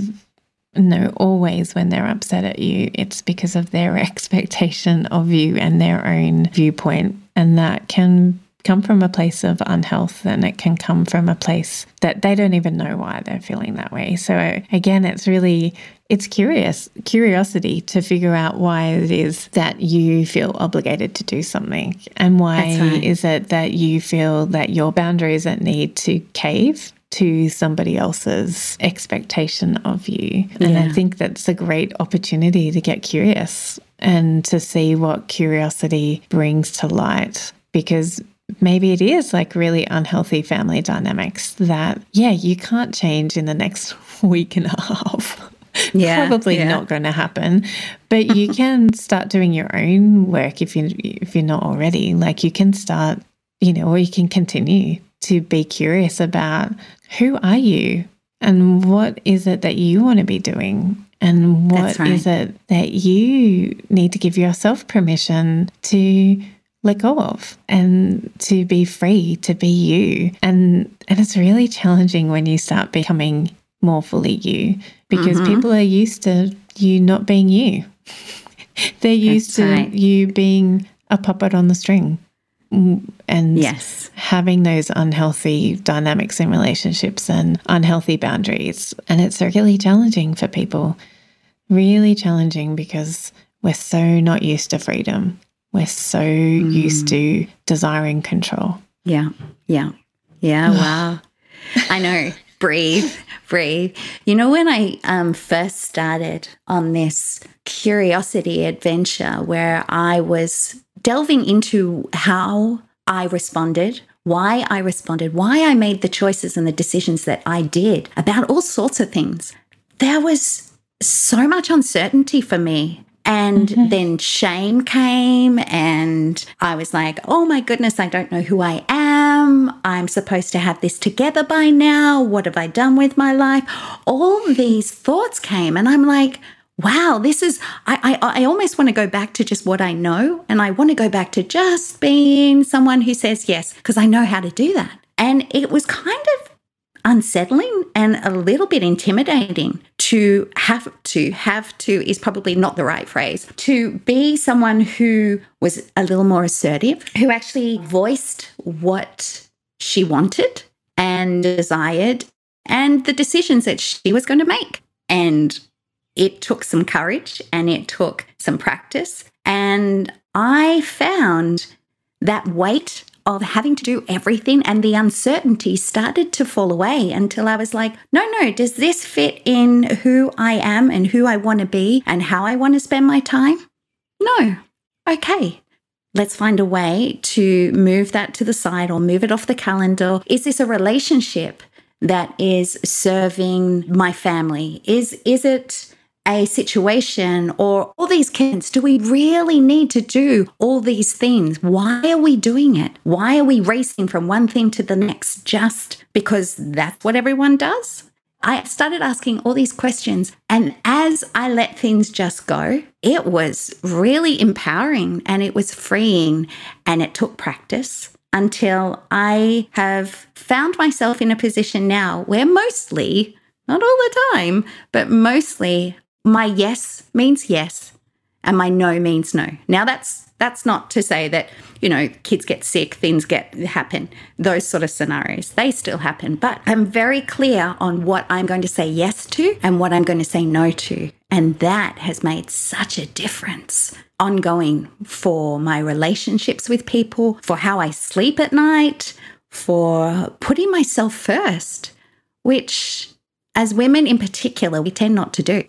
no, 0.74 1.12
always 1.16 1.74
when 1.74 1.90
they're 1.90 2.06
upset 2.06 2.44
at 2.44 2.58
you, 2.58 2.90
it's 2.94 3.20
because 3.20 3.56
of 3.56 3.70
their 3.70 3.98
expectation 3.98 5.06
of 5.06 5.30
you 5.30 5.56
and 5.56 5.80
their 5.80 6.06
own 6.06 6.46
viewpoint. 6.46 7.16
And 7.34 7.58
that 7.58 7.88
can 7.88 8.40
come 8.64 8.82
from 8.82 9.02
a 9.02 9.08
place 9.08 9.44
of 9.44 9.60
unhealth 9.66 10.24
and 10.24 10.44
it 10.44 10.56
can 10.56 10.76
come 10.76 11.04
from 11.04 11.28
a 11.28 11.34
place 11.34 11.86
that 12.00 12.22
they 12.22 12.34
don't 12.34 12.54
even 12.54 12.76
know 12.76 12.96
why 12.96 13.20
they're 13.24 13.40
feeling 13.40 13.74
that 13.74 13.92
way. 13.92 14.16
So 14.16 14.62
again, 14.72 15.04
it's 15.04 15.26
really 15.26 15.74
it's 16.08 16.26
curious 16.26 16.90
curiosity 17.04 17.80
to 17.80 18.02
figure 18.02 18.34
out 18.34 18.58
why 18.58 18.88
it 18.88 19.10
is 19.10 19.48
that 19.48 19.80
you 19.80 20.26
feel 20.26 20.54
obligated 20.56 21.14
to 21.14 21.24
do 21.24 21.42
something 21.42 21.98
and 22.18 22.38
why 22.38 22.78
right. 22.78 23.02
is 23.02 23.24
it 23.24 23.48
that 23.48 23.72
you 23.72 24.00
feel 24.00 24.46
that 24.46 24.70
your 24.70 24.92
boundaries 24.92 25.44
that 25.44 25.60
need 25.60 25.96
to 25.96 26.20
cave 26.34 26.92
to 27.12 27.48
somebody 27.48 27.96
else's 27.96 28.76
expectation 28.80 29.76
of 29.78 30.08
you. 30.08 30.48
And 30.60 30.72
yeah. 30.72 30.84
I 30.84 30.88
think 30.90 31.18
that's 31.18 31.48
a 31.48 31.54
great 31.54 31.92
opportunity 32.00 32.70
to 32.70 32.80
get 32.80 33.02
curious 33.02 33.78
and 33.98 34.44
to 34.46 34.58
see 34.58 34.94
what 34.96 35.28
curiosity 35.28 36.22
brings 36.28 36.72
to 36.78 36.88
light 36.88 37.52
because 37.72 38.20
maybe 38.60 38.92
it 38.92 39.00
is 39.00 39.32
like 39.32 39.54
really 39.54 39.86
unhealthy 39.86 40.42
family 40.42 40.82
dynamics 40.82 41.52
that, 41.54 42.02
yeah, 42.12 42.30
you 42.30 42.56
can't 42.56 42.94
change 42.94 43.36
in 43.36 43.44
the 43.44 43.54
next 43.54 43.94
week 44.22 44.56
and 44.56 44.66
a 44.66 44.80
half. 44.80 45.48
Yeah, 45.94 46.28
probably 46.28 46.56
yeah. 46.56 46.68
not 46.68 46.86
going 46.86 47.04
to 47.04 47.10
happen 47.10 47.64
but 48.10 48.36
you 48.36 48.48
can 48.54 48.92
start 48.92 49.30
doing 49.30 49.54
your 49.54 49.74
own 49.74 50.26
work 50.26 50.60
if 50.60 50.76
you 50.76 50.90
if 50.98 51.34
you're 51.34 51.42
not 51.42 51.62
already 51.62 52.12
like 52.12 52.44
you 52.44 52.52
can 52.52 52.74
start 52.74 53.20
you 53.62 53.72
know 53.72 53.88
or 53.88 53.96
you 53.96 54.10
can 54.10 54.28
continue 54.28 55.00
to 55.22 55.40
be 55.40 55.64
curious 55.64 56.20
about 56.20 56.72
who 57.18 57.38
are 57.42 57.56
you 57.56 58.04
and 58.40 58.84
what 58.84 59.20
is 59.24 59.46
it 59.46 59.62
that 59.62 59.76
you 59.76 60.02
want 60.02 60.18
to 60.18 60.24
be 60.24 60.38
doing 60.38 61.04
and 61.20 61.70
what 61.70 61.98
right. 61.98 62.10
is 62.10 62.26
it 62.26 62.54
that 62.66 62.90
you 62.90 63.80
need 63.88 64.12
to 64.12 64.18
give 64.18 64.36
yourself 64.36 64.86
permission 64.88 65.70
to 65.82 66.42
let 66.82 66.98
go 66.98 67.18
of 67.20 67.56
and 67.68 68.30
to 68.40 68.64
be 68.64 68.84
free 68.84 69.36
to 69.36 69.54
be 69.54 69.68
you 69.68 70.32
and 70.42 70.94
and 71.08 71.20
it's 71.20 71.36
really 71.36 71.68
challenging 71.68 72.28
when 72.28 72.44
you 72.44 72.58
start 72.58 72.90
becoming 72.90 73.48
more 73.80 74.02
fully 74.02 74.32
you 74.32 74.76
because 75.08 75.36
mm-hmm. 75.36 75.54
people 75.54 75.72
are 75.72 75.80
used 75.80 76.22
to 76.22 76.54
you 76.76 77.00
not 77.00 77.24
being 77.24 77.48
you 77.48 77.84
they're 79.00 79.14
used 79.14 79.50
That's 79.50 79.56
to 79.56 79.82
right. 79.82 79.92
you 79.92 80.26
being 80.26 80.88
a 81.10 81.18
puppet 81.18 81.54
on 81.54 81.68
the 81.68 81.74
string 81.74 82.18
and 82.72 83.58
yes. 83.58 84.10
having 84.14 84.62
those 84.62 84.90
unhealthy 84.94 85.76
dynamics 85.76 86.40
in 86.40 86.50
relationships 86.50 87.28
and 87.28 87.60
unhealthy 87.66 88.16
boundaries. 88.16 88.94
And 89.08 89.20
it's 89.20 89.40
really 89.40 89.76
challenging 89.76 90.34
for 90.34 90.48
people, 90.48 90.96
really 91.68 92.14
challenging 92.14 92.74
because 92.74 93.32
we're 93.62 93.74
so 93.74 94.20
not 94.20 94.42
used 94.42 94.70
to 94.70 94.78
freedom. 94.78 95.38
We're 95.72 95.86
so 95.86 96.20
mm. 96.20 96.72
used 96.72 97.08
to 97.08 97.46
desiring 97.66 98.22
control. 98.22 98.78
Yeah. 99.04 99.30
Yeah. 99.66 99.90
Yeah. 100.40 100.70
wow. 100.70 101.20
I 101.90 101.98
know. 101.98 102.32
breathe, 102.58 103.12
breathe. 103.48 103.96
You 104.24 104.36
know, 104.36 104.50
when 104.50 104.68
I 104.68 104.98
um, 105.04 105.34
first 105.34 105.80
started 105.80 106.48
on 106.68 106.92
this 106.92 107.40
curiosity 107.64 108.64
adventure 108.64 109.42
where 109.42 109.84
I 109.88 110.20
was 110.20 110.81
delving 111.02 111.44
into 111.44 112.08
how 112.12 112.82
I 113.06 113.24
responded, 113.26 114.00
why 114.24 114.64
I 114.70 114.78
responded, 114.78 115.34
why 115.34 115.64
I 115.64 115.74
made 115.74 116.00
the 116.00 116.08
choices 116.08 116.56
and 116.56 116.66
the 116.66 116.72
decisions 116.72 117.24
that 117.24 117.42
I 117.44 117.62
did 117.62 118.08
about 118.16 118.48
all 118.48 118.62
sorts 118.62 119.00
of 119.00 119.10
things. 119.10 119.52
There 119.98 120.20
was 120.20 120.72
so 121.00 121.48
much 121.48 121.70
uncertainty 121.70 122.40
for 122.40 122.58
me. 122.58 123.04
And 123.24 123.68
mm-hmm. 123.68 123.88
then 123.88 124.18
shame 124.18 124.82
came, 124.82 125.60
and 125.68 126.44
I 126.60 126.74
was 126.74 126.92
like, 126.92 127.20
oh 127.28 127.44
my 127.44 127.60
goodness, 127.60 128.00
I 128.00 128.08
don't 128.08 128.32
know 128.32 128.42
who 128.42 128.60
I 128.60 128.84
am. 128.88 129.80
I'm 129.84 130.08
supposed 130.08 130.50
to 130.52 130.58
have 130.58 130.80
this 130.80 130.98
together 130.98 131.44
by 131.44 131.70
now. 131.70 132.20
What 132.20 132.46
have 132.46 132.56
I 132.56 132.66
done 132.66 132.96
with 132.96 133.16
my 133.16 133.32
life? 133.32 133.62
All 134.08 134.44
these 134.52 134.90
thoughts 134.90 135.38
came, 135.38 135.76
and 135.76 135.88
I'm 135.88 136.04
like, 136.04 136.40
wow, 136.78 137.20
this 137.22 137.42
is, 137.42 137.60
I, 137.86 138.18
I, 138.22 138.40
I 138.40 138.44
almost 138.44 138.78
want 138.78 138.88
to 138.88 138.94
go 138.94 139.06
back 139.06 139.34
to 139.34 139.44
just 139.44 139.66
what 139.66 139.80
I 139.80 139.92
know. 139.92 140.44
And 140.48 140.60
I 140.60 140.70
want 140.70 140.90
to 140.90 140.94
go 140.94 141.08
back 141.08 141.32
to 141.32 141.42
just 141.42 142.00
being 142.00 142.64
someone 142.64 143.02
who 143.02 143.14
says 143.14 143.48
yes, 143.48 143.74
because 143.74 143.96
I 143.96 144.06
know 144.06 144.24
how 144.24 144.40
to 144.40 144.50
do 144.50 144.72
that. 144.74 144.98
And 145.18 145.46
it 145.54 145.70
was 145.70 145.86
kind 145.86 146.26
of 146.40 146.52
unsettling 147.04 147.84
and 147.94 148.16
a 148.24 148.30
little 148.30 148.66
bit 148.66 148.82
intimidating 148.82 149.80
to 149.98 150.48
have 150.56 150.88
to 151.02 151.30
have 151.32 151.76
to 151.78 152.08
is 152.08 152.18
probably 152.18 152.54
not 152.54 152.76
the 152.76 152.84
right 152.84 153.08
phrase 153.08 153.48
to 153.56 153.98
be 154.00 154.36
someone 154.36 154.80
who 154.80 155.40
was 155.60 155.90
a 155.96 156.02
little 156.04 156.24
more 156.24 156.44
assertive 156.44 157.04
who 157.18 157.30
actually 157.30 157.78
voiced 157.78 158.50
what 158.58 159.48
she 159.80 160.04
wanted 160.04 160.62
and 160.96 161.42
desired 161.42 162.24
and 162.66 163.04
the 163.04 163.12
decisions 163.12 163.64
that 163.64 163.80
she 163.80 164.12
was 164.12 164.24
going 164.24 164.38
to 164.38 164.46
make 164.46 164.82
and 165.08 165.60
it 166.16 166.40
took 166.40 166.64
some 166.64 166.84
courage 166.84 167.42
and 167.52 167.68
it 167.68 167.88
took 167.88 168.26
some 168.38 168.58
practice 168.58 169.24
and 169.44 170.12
i 170.34 170.80
found 170.82 171.66
that 172.20 172.46
weight 172.48 173.04
of 173.24 173.42
having 173.42 173.76
to 173.76 173.84
do 173.84 174.04
everything 174.08 174.62
and 174.64 174.82
the 174.82 174.94
uncertainty 174.94 175.76
started 175.76 176.32
to 176.32 176.44
fall 176.44 176.72
away 176.72 177.12
until 177.12 177.46
I 177.46 177.56
was 177.56 177.72
like, 177.72 177.94
no, 178.12 178.28
no, 178.40 178.52
does 178.52 178.74
this 178.74 179.04
fit 179.04 179.40
in 179.44 179.84
who 179.84 180.32
I 180.36 180.54
am 180.54 180.90
and 180.90 181.08
who 181.08 181.26
I 181.26 181.36
want 181.36 181.60
to 181.60 181.66
be 181.66 182.02
and 182.06 182.24
how 182.24 182.44
I 182.44 182.56
want 182.56 182.74
to 182.74 182.80
spend 182.80 183.06
my 183.06 183.20
time? 183.20 183.58
No. 184.20 184.56
Okay. 185.08 185.60
Let's 186.14 186.36
find 186.36 186.60
a 186.60 186.64
way 186.64 187.20
to 187.22 187.72
move 187.72 188.12
that 188.12 188.34
to 188.34 188.44
the 188.44 188.52
side 188.52 188.90
or 188.90 189.00
move 189.00 189.24
it 189.24 189.32
off 189.32 189.46
the 189.46 189.54
calendar. 189.54 190.20
Is 190.26 190.44
this 190.44 190.60
a 190.60 190.66
relationship 190.66 191.62
that 192.00 192.34
is 192.38 192.78
serving 192.84 193.84
my 193.88 194.12
family? 194.12 194.82
Is 194.84 195.18
is 195.24 195.44
it 195.44 195.94
a 196.26 196.44
situation 196.44 197.52
or 197.58 197.92
all 197.98 198.06
these 198.06 198.30
kids, 198.30 198.70
do 198.70 198.80
we 198.80 198.98
really 198.98 199.60
need 199.60 199.90
to 199.90 200.00
do 200.00 200.46
all 200.58 200.80
these 200.80 201.12
things? 201.12 201.62
Why 201.62 202.12
are 202.12 202.18
we 202.18 202.36
doing 202.36 202.76
it? 202.76 202.92
Why 203.02 203.38
are 203.38 203.44
we 203.44 203.60
racing 203.60 204.08
from 204.08 204.28
one 204.28 204.48
thing 204.48 204.70
to 204.72 204.82
the 204.82 204.96
next 204.96 205.44
just 205.44 206.04
because 206.12 206.54
that's 206.56 207.04
what 207.04 207.16
everyone 207.16 207.56
does? 207.56 208.04
I 208.44 208.64
started 208.64 209.02
asking 209.02 209.40
all 209.40 209.54
these 209.54 209.72
questions. 209.72 210.32
And 210.48 210.74
as 210.84 211.24
I 211.34 211.48
let 211.48 211.78
things 211.78 212.10
just 212.10 212.46
go, 212.46 212.82
it 213.00 213.24
was 213.24 213.74
really 213.82 214.40
empowering 214.40 215.22
and 215.26 215.42
it 215.42 215.54
was 215.54 215.74
freeing. 215.74 216.48
And 216.84 217.02
it 217.02 217.14
took 217.14 217.36
practice 217.36 218.10
until 218.32 219.02
I 219.10 219.68
have 219.72 220.26
found 220.34 220.76
myself 220.76 221.22
in 221.22 221.30
a 221.30 221.36
position 221.36 221.86
now 221.86 222.24
where 222.24 222.46
mostly, 222.46 223.36
not 223.68 223.82
all 223.82 223.96
the 223.96 224.16
time, 224.34 224.64
but 224.90 225.08
mostly 225.08 225.96
my 226.24 226.44
yes 226.44 227.04
means 227.12 227.50
yes 227.50 227.92
and 228.44 228.56
my 228.56 228.68
no 228.68 228.98
means 228.98 229.34
no. 229.34 229.46
Now 229.68 229.84
that's 229.84 230.30
that's 230.38 230.66
not 230.66 230.90
to 230.90 231.04
say 231.04 231.28
that, 231.28 231.48
you 231.80 231.88
know, 231.88 232.08
kids 232.24 232.44
get 232.44 232.64
sick, 232.64 232.94
things 232.94 233.24
get 233.24 233.54
happen, 233.54 234.08
those 234.40 234.66
sort 234.66 234.82
of 234.82 234.90
scenarios. 234.90 235.50
They 235.50 235.70
still 235.70 235.98
happen, 235.98 236.34
but 236.34 236.60
I'm 236.66 236.84
very 236.84 237.20
clear 237.20 237.76
on 237.78 238.04
what 238.04 238.26
I'm 238.28 238.46
going 238.46 238.62
to 238.62 238.68
say 238.68 238.88
yes 238.88 239.24
to 239.26 239.56
and 239.62 239.78
what 239.78 239.92
I'm 239.92 240.02
going 240.02 240.18
to 240.18 240.24
say 240.24 240.44
no 240.44 240.72
to. 240.72 241.12
And 241.30 241.60
that 241.60 241.98
has 241.98 242.24
made 242.24 242.50
such 242.50 242.98
a 242.98 243.06
difference 243.06 243.94
ongoing 244.18 244.88
for 245.04 245.60
my 245.60 245.78
relationships 245.78 246.68
with 246.68 246.86
people, 246.86 247.38
for 247.42 247.58
how 247.58 247.78
I 247.78 247.90
sleep 247.90 248.40
at 248.40 248.52
night, 248.52 249.14
for 249.48 250.36
putting 250.40 250.72
myself 250.72 251.14
first, 251.14 251.92
which 252.42 253.10
as 253.54 253.74
women 253.74 254.08
in 254.08 254.18
particular, 254.18 254.82
we 254.82 254.90
tend 254.90 255.14
not 255.14 255.32
to 255.34 255.42
do. 255.42 255.64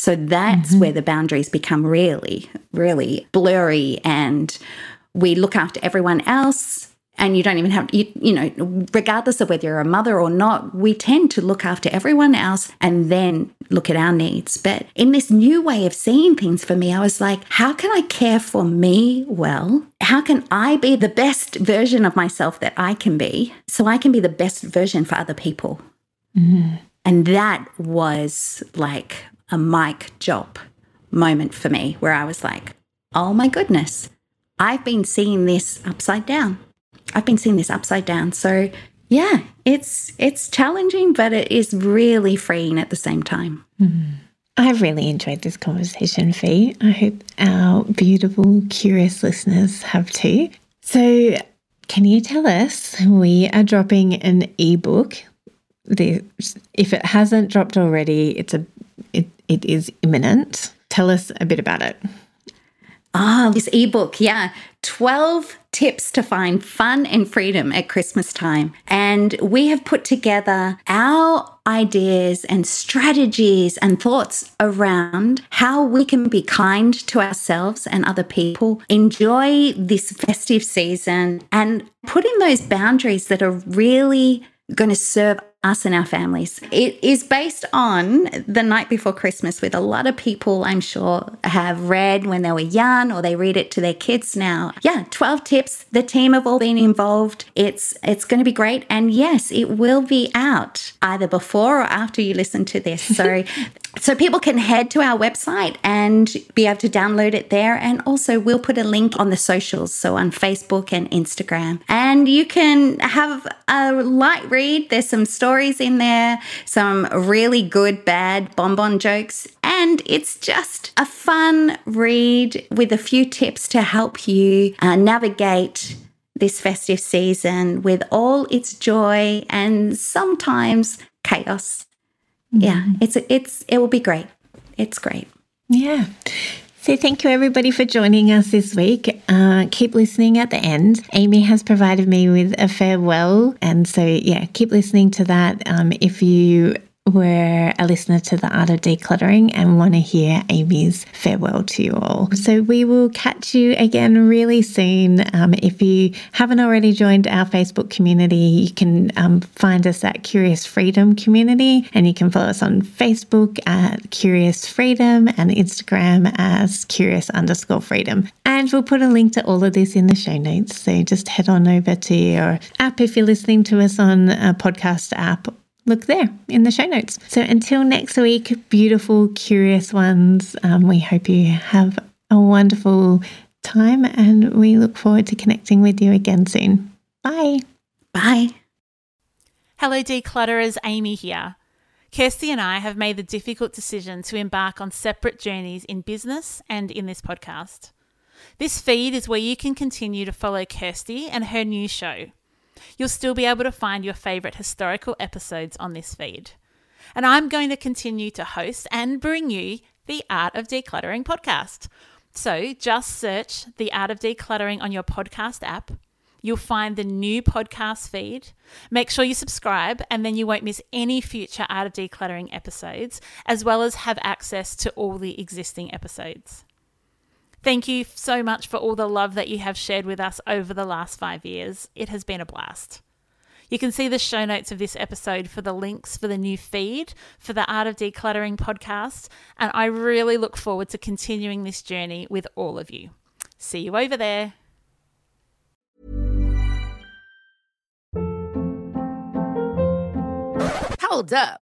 So 0.00 0.16
that's 0.16 0.70
mm-hmm. 0.70 0.80
where 0.80 0.92
the 0.92 1.02
boundaries 1.02 1.50
become 1.50 1.84
really, 1.84 2.48
really 2.72 3.28
blurry 3.32 4.00
and 4.02 4.56
we 5.12 5.34
look 5.34 5.54
after 5.54 5.78
everyone 5.82 6.22
else 6.22 6.88
and 7.18 7.36
you 7.36 7.42
don't 7.42 7.58
even 7.58 7.70
have 7.70 7.92
you, 7.92 8.10
you 8.14 8.32
know 8.32 8.86
regardless 8.94 9.42
of 9.42 9.50
whether 9.50 9.66
you're 9.66 9.78
a 9.78 9.84
mother 9.84 10.18
or 10.18 10.30
not 10.30 10.74
we 10.74 10.94
tend 10.94 11.30
to 11.32 11.42
look 11.42 11.66
after 11.66 11.90
everyone 11.92 12.34
else 12.34 12.72
and 12.80 13.10
then 13.10 13.52
look 13.68 13.90
at 13.90 13.96
our 13.96 14.12
needs 14.12 14.56
but 14.56 14.86
in 14.94 15.12
this 15.12 15.30
new 15.30 15.60
way 15.60 15.84
of 15.84 15.92
seeing 15.92 16.34
things 16.34 16.64
for 16.64 16.76
me 16.76 16.94
i 16.94 17.00
was 17.00 17.20
like 17.20 17.40
how 17.50 17.72
can 17.74 17.90
i 17.90 18.00
care 18.02 18.40
for 18.40 18.64
me 18.64 19.24
well 19.28 19.84
how 20.00 20.22
can 20.22 20.42
i 20.50 20.76
be 20.76 20.96
the 20.96 21.08
best 21.08 21.56
version 21.56 22.06
of 22.06 22.16
myself 22.16 22.58
that 22.60 22.72
i 22.76 22.94
can 22.94 23.18
be 23.18 23.52
so 23.66 23.86
i 23.86 23.98
can 23.98 24.12
be 24.12 24.20
the 24.20 24.28
best 24.28 24.62
version 24.62 25.04
for 25.04 25.16
other 25.16 25.34
people 25.34 25.80
mm-hmm. 26.36 26.76
and 27.04 27.26
that 27.26 27.68
was 27.78 28.62
like 28.76 29.24
a 29.50 29.58
mic 29.58 30.10
drop 30.18 30.58
moment 31.10 31.54
for 31.54 31.68
me 31.68 31.96
where 32.00 32.12
I 32.12 32.24
was 32.24 32.44
like, 32.44 32.76
oh 33.14 33.32
my 33.32 33.48
goodness, 33.48 34.10
I've 34.58 34.84
been 34.84 35.04
seeing 35.04 35.46
this 35.46 35.80
upside 35.84 36.26
down. 36.26 36.58
I've 37.14 37.24
been 37.24 37.38
seeing 37.38 37.56
this 37.56 37.70
upside 37.70 38.04
down. 38.04 38.32
So 38.32 38.70
yeah, 39.08 39.40
it's 39.64 40.12
it's 40.18 40.48
challenging, 40.48 41.12
but 41.12 41.32
it 41.32 41.50
is 41.50 41.74
really 41.74 42.36
freeing 42.36 42.78
at 42.78 42.90
the 42.90 42.96
same 42.96 43.22
time. 43.22 43.64
Mm. 43.80 44.14
I've 44.56 44.82
really 44.82 45.08
enjoyed 45.08 45.42
this 45.42 45.56
conversation, 45.56 46.32
Fi. 46.32 46.74
I 46.80 46.90
hope 46.90 47.24
our 47.38 47.84
beautiful, 47.84 48.62
curious 48.68 49.22
listeners 49.22 49.82
have 49.82 50.10
too. 50.10 50.50
So, 50.82 51.36
can 51.88 52.04
you 52.04 52.20
tell 52.20 52.46
us 52.46 53.00
we 53.00 53.48
are 53.52 53.62
dropping 53.62 54.16
an 54.16 54.52
ebook? 54.58 55.16
The, 55.86 56.22
if 56.74 56.92
it 56.92 57.04
hasn't 57.04 57.50
dropped 57.50 57.76
already, 57.76 58.38
it's 58.38 58.54
a 58.54 58.64
it, 59.12 59.26
it 59.50 59.64
is 59.64 59.92
imminent. 60.02 60.72
Tell 60.88 61.10
us 61.10 61.32
a 61.40 61.44
bit 61.44 61.58
about 61.58 61.82
it. 61.82 61.96
Ah, 63.12 63.50
this 63.52 63.68
ebook, 63.72 64.20
yeah. 64.20 64.52
12 64.82 65.58
tips 65.72 66.12
to 66.12 66.22
find 66.22 66.64
fun 66.64 67.04
and 67.04 67.28
freedom 67.28 67.72
at 67.72 67.88
Christmas 67.88 68.32
time. 68.32 68.72
And 68.86 69.34
we 69.42 69.66
have 69.66 69.84
put 69.84 70.04
together 70.04 70.78
our 70.86 71.58
ideas 71.66 72.44
and 72.44 72.64
strategies 72.64 73.76
and 73.78 74.00
thoughts 74.00 74.52
around 74.60 75.42
how 75.50 75.84
we 75.84 76.04
can 76.04 76.28
be 76.28 76.42
kind 76.42 76.94
to 77.08 77.20
ourselves 77.20 77.88
and 77.88 78.04
other 78.04 78.24
people, 78.24 78.80
enjoy 78.88 79.72
this 79.72 80.12
festive 80.12 80.62
season, 80.62 81.42
and 81.50 81.90
put 82.06 82.24
in 82.24 82.38
those 82.38 82.60
boundaries 82.60 83.26
that 83.26 83.42
are 83.42 83.50
really 83.50 84.46
going 84.74 84.90
to 84.90 84.96
serve 84.96 85.40
us 85.62 85.84
and 85.84 85.94
our 85.94 86.06
families. 86.06 86.58
It 86.70 86.98
is 87.02 87.22
based 87.22 87.66
on 87.72 88.28
The 88.46 88.62
Night 88.62 88.88
Before 88.88 89.12
Christmas, 89.12 89.60
with 89.60 89.74
a 89.74 89.80
lot 89.80 90.06
of 90.06 90.16
people, 90.16 90.64
I'm 90.64 90.80
sure, 90.80 91.30
have 91.44 91.90
read 91.90 92.26
when 92.26 92.42
they 92.42 92.52
were 92.52 92.60
young 92.60 93.12
or 93.12 93.20
they 93.20 93.36
read 93.36 93.56
it 93.56 93.70
to 93.72 93.80
their 93.80 93.94
kids 93.94 94.36
now. 94.36 94.72
Yeah, 94.80 95.04
12 95.10 95.44
tips. 95.44 95.84
The 95.92 96.02
team 96.02 96.32
have 96.32 96.46
all 96.46 96.58
been 96.58 96.78
involved. 96.78 97.44
It's 97.54 97.94
it's 98.02 98.24
going 98.24 98.38
to 98.38 98.44
be 98.44 98.52
great. 98.52 98.86
And 98.88 99.10
yes, 99.10 99.52
it 99.52 99.70
will 99.70 100.02
be 100.02 100.30
out 100.34 100.92
either 101.02 101.26
before 101.26 101.80
or 101.80 101.84
after 101.84 102.22
you 102.22 102.32
listen 102.32 102.64
to 102.66 102.80
this. 102.80 103.02
So 103.16 103.44
So 103.98 104.14
people 104.14 104.38
can 104.38 104.56
head 104.56 104.90
to 104.92 105.00
our 105.00 105.18
website 105.18 105.76
and 105.82 106.32
be 106.54 106.66
able 106.66 106.78
to 106.78 106.88
download 106.88 107.34
it 107.34 107.50
there. 107.50 107.74
And 107.74 108.00
also, 108.06 108.38
we'll 108.38 108.60
put 108.60 108.78
a 108.78 108.84
link 108.84 109.18
on 109.18 109.30
the 109.30 109.36
socials, 109.36 109.92
so 109.92 110.16
on 110.16 110.30
Facebook 110.30 110.92
and 110.92 111.10
Instagram. 111.10 111.80
And 111.88 112.28
you 112.28 112.46
can 112.46 113.00
have 113.00 113.46
a 113.66 113.92
light 113.92 114.48
read. 114.48 114.90
There's 114.90 115.08
some 115.08 115.26
stories 115.26 115.49
in 115.58 115.98
there, 115.98 116.40
some 116.64 117.06
really 117.12 117.62
good, 117.62 118.04
bad 118.04 118.54
bonbon 118.56 118.98
jokes. 118.98 119.48
And 119.62 120.02
it's 120.06 120.38
just 120.38 120.92
a 120.96 121.06
fun 121.06 121.78
read 121.86 122.66
with 122.70 122.92
a 122.92 122.98
few 122.98 123.24
tips 123.24 123.68
to 123.68 123.82
help 123.82 124.28
you 124.28 124.74
uh, 124.80 124.96
navigate 124.96 125.96
this 126.34 126.60
festive 126.60 127.00
season 127.00 127.82
with 127.82 128.02
all 128.10 128.46
its 128.46 128.74
joy 128.74 129.44
and 129.50 129.96
sometimes 129.96 130.98
chaos 131.22 131.86
yeah, 132.52 132.82
mm-hmm. 132.82 132.94
it's 133.00 133.16
it's 133.28 133.64
it 133.68 133.78
will 133.78 133.88
be 133.88 134.00
great. 134.00 134.26
It's 134.76 134.98
great. 134.98 135.28
Yeah. 135.68 136.06
So, 136.82 136.96
thank 136.96 137.24
you 137.24 137.28
everybody 137.28 137.70
for 137.70 137.84
joining 137.84 138.32
us 138.32 138.52
this 138.52 138.74
week. 138.74 139.20
Uh, 139.28 139.66
keep 139.70 139.94
listening 139.94 140.38
at 140.38 140.48
the 140.48 140.56
end. 140.56 141.06
Amy 141.12 141.42
has 141.42 141.62
provided 141.62 142.08
me 142.08 142.30
with 142.30 142.54
a 142.58 142.68
farewell. 142.68 143.54
And 143.60 143.86
so, 143.86 144.02
yeah, 144.02 144.46
keep 144.54 144.70
listening 144.70 145.10
to 145.10 145.24
that. 145.24 145.62
Um, 145.66 145.92
if 146.00 146.22
you 146.22 146.76
were 147.10 147.72
a 147.78 147.86
listener 147.86 148.20
to 148.20 148.36
the 148.36 148.48
art 148.48 148.70
of 148.70 148.80
decluttering 148.80 149.50
and 149.54 149.78
want 149.78 149.94
to 149.94 150.00
hear 150.00 150.42
Amy's 150.48 151.04
farewell 151.12 151.62
to 151.64 151.82
you 151.82 151.94
all. 151.94 152.30
So 152.32 152.62
we 152.62 152.84
will 152.84 153.10
catch 153.10 153.54
you 153.54 153.74
again 153.76 154.28
really 154.28 154.62
soon. 154.62 155.24
Um, 155.34 155.54
if 155.54 155.82
you 155.82 156.14
haven't 156.32 156.60
already 156.60 156.92
joined 156.92 157.26
our 157.26 157.44
Facebook 157.44 157.90
community, 157.90 158.36
you 158.36 158.72
can 158.72 159.12
um, 159.16 159.40
find 159.40 159.86
us 159.86 160.04
at 160.04 160.22
Curious 160.22 160.64
Freedom 160.66 161.14
Community 161.14 161.88
and 161.92 162.06
you 162.06 162.14
can 162.14 162.30
follow 162.30 162.46
us 162.46 162.62
on 162.62 162.82
Facebook 162.82 163.58
at 163.66 164.10
Curious 164.10 164.68
Freedom 164.68 165.28
and 165.28 165.50
Instagram 165.50 166.32
as 166.38 166.84
Curious 166.86 167.30
underscore 167.30 167.80
Freedom. 167.80 168.28
And 168.44 168.70
we'll 168.72 168.82
put 168.82 169.02
a 169.02 169.08
link 169.08 169.34
to 169.34 169.44
all 169.44 169.62
of 169.62 169.72
this 169.72 169.96
in 169.96 170.06
the 170.06 170.14
show 170.14 170.36
notes. 170.36 170.80
So 170.80 171.02
just 171.02 171.28
head 171.28 171.48
on 171.48 171.68
over 171.68 171.94
to 171.94 172.14
your 172.14 172.58
app 172.78 173.00
if 173.00 173.16
you're 173.16 173.26
listening 173.26 173.64
to 173.64 173.80
us 173.80 173.98
on 173.98 174.28
a 174.28 174.54
podcast 174.58 175.12
app 175.14 175.48
look 175.90 176.06
there 176.06 176.30
in 176.48 176.62
the 176.62 176.70
show 176.70 176.86
notes. 176.86 177.18
So 177.28 177.42
until 177.42 177.84
next 177.84 178.16
week, 178.16 178.54
beautiful, 178.70 179.28
curious 179.34 179.92
ones, 179.92 180.56
um, 180.62 180.82
we 180.88 181.00
hope 181.00 181.28
you 181.28 181.52
have 181.52 181.98
a 182.30 182.40
wonderful 182.40 183.22
time 183.62 184.04
and 184.04 184.54
we 184.54 184.78
look 184.78 184.96
forward 184.96 185.26
to 185.26 185.36
connecting 185.36 185.82
with 185.82 186.00
you 186.00 186.12
again 186.12 186.46
soon. 186.46 186.96
Bye. 187.22 187.58
Bye. 188.14 188.48
Hello, 189.76 190.02
declutterers, 190.02 190.78
Amy 190.84 191.14
here. 191.14 191.56
Kirsty 192.12 192.50
and 192.50 192.60
I 192.60 192.78
have 192.78 192.96
made 192.96 193.16
the 193.16 193.22
difficult 193.22 193.72
decision 193.72 194.22
to 194.24 194.36
embark 194.36 194.80
on 194.80 194.90
separate 194.90 195.38
journeys 195.38 195.84
in 195.84 196.00
business 196.00 196.60
and 196.68 196.90
in 196.90 197.06
this 197.06 197.20
podcast. 197.20 197.92
This 198.58 198.80
feed 198.80 199.14
is 199.14 199.28
where 199.28 199.38
you 199.38 199.56
can 199.56 199.74
continue 199.74 200.24
to 200.24 200.32
follow 200.32 200.64
Kirsty 200.64 201.28
and 201.28 201.46
her 201.46 201.64
new 201.64 201.86
show. 201.86 202.26
You'll 202.98 203.08
still 203.08 203.34
be 203.34 203.46
able 203.46 203.64
to 203.64 203.72
find 203.72 204.04
your 204.04 204.14
favourite 204.14 204.56
historical 204.56 205.16
episodes 205.18 205.76
on 205.78 205.92
this 205.92 206.14
feed. 206.14 206.52
And 207.14 207.26
I'm 207.26 207.48
going 207.48 207.70
to 207.70 207.76
continue 207.76 208.30
to 208.32 208.44
host 208.44 208.86
and 208.90 209.20
bring 209.20 209.50
you 209.50 209.78
the 210.06 210.22
Art 210.28 210.54
of 210.54 210.68
Decluttering 210.68 211.24
podcast. 211.24 211.88
So 212.32 212.74
just 212.74 213.16
search 213.16 213.66
the 213.76 213.92
Art 213.92 214.10
of 214.10 214.20
Decluttering 214.20 214.80
on 214.80 214.92
your 214.92 215.02
podcast 215.02 215.62
app 215.62 215.90
You'll 216.42 216.56
find 216.56 216.96
the 216.96 217.04
new 217.04 217.42
podcast 217.42 218.08
feed. 218.08 218.48
Make 218.90 219.10
sure 219.10 219.24
you 219.24 219.34
subscribe, 219.34 220.02
and 220.10 220.24
then 220.24 220.36
you 220.36 220.46
won't 220.46 220.64
miss 220.64 220.82
any 220.92 221.20
future 221.20 221.66
Art 221.68 221.86
of 221.86 221.92
Decluttering 221.92 222.54
episodes, 222.54 223.20
as 223.46 223.64
well 223.64 223.82
as 223.82 223.94
have 223.96 224.18
access 224.22 224.74
to 224.76 224.90
all 224.90 225.18
the 225.18 225.40
existing 225.40 225.92
episodes. 225.94 226.64
Thank 227.62 227.88
you 227.88 228.04
so 228.14 228.42
much 228.42 228.66
for 228.66 228.78
all 228.78 228.96
the 228.96 229.08
love 229.08 229.34
that 229.34 229.48
you 229.48 229.58
have 229.58 229.76
shared 229.76 230.06
with 230.06 230.18
us 230.18 230.40
over 230.46 230.72
the 230.72 230.86
last 230.86 231.18
five 231.18 231.44
years. 231.44 231.88
It 231.94 232.08
has 232.08 232.24
been 232.24 232.40
a 232.40 232.46
blast. 232.46 233.02
You 233.68 233.78
can 233.78 233.92
see 233.92 234.08
the 234.08 234.18
show 234.18 234.44
notes 234.44 234.72
of 234.72 234.78
this 234.78 234.96
episode 234.96 235.48
for 235.48 235.62
the 235.62 235.72
links 235.72 236.16
for 236.16 236.26
the 236.26 236.38
new 236.38 236.58
feed 236.58 237.14
for 237.38 237.52
the 237.52 237.70
Art 237.70 237.86
of 237.86 237.96
Decluttering 237.96 238.56
podcast, 238.56 239.28
and 239.58 239.70
I 239.74 239.84
really 239.84 240.36
look 240.36 240.56
forward 240.56 240.88
to 240.88 240.98
continuing 240.98 241.62
this 241.62 241.82
journey 241.82 242.26
with 242.28 242.48
all 242.56 242.78
of 242.78 242.90
you. 242.90 243.10
See 243.58 243.80
you 243.80 243.96
over 243.96 244.16
there. 244.16 244.54
Hold 251.00 251.32
up. 251.32 251.60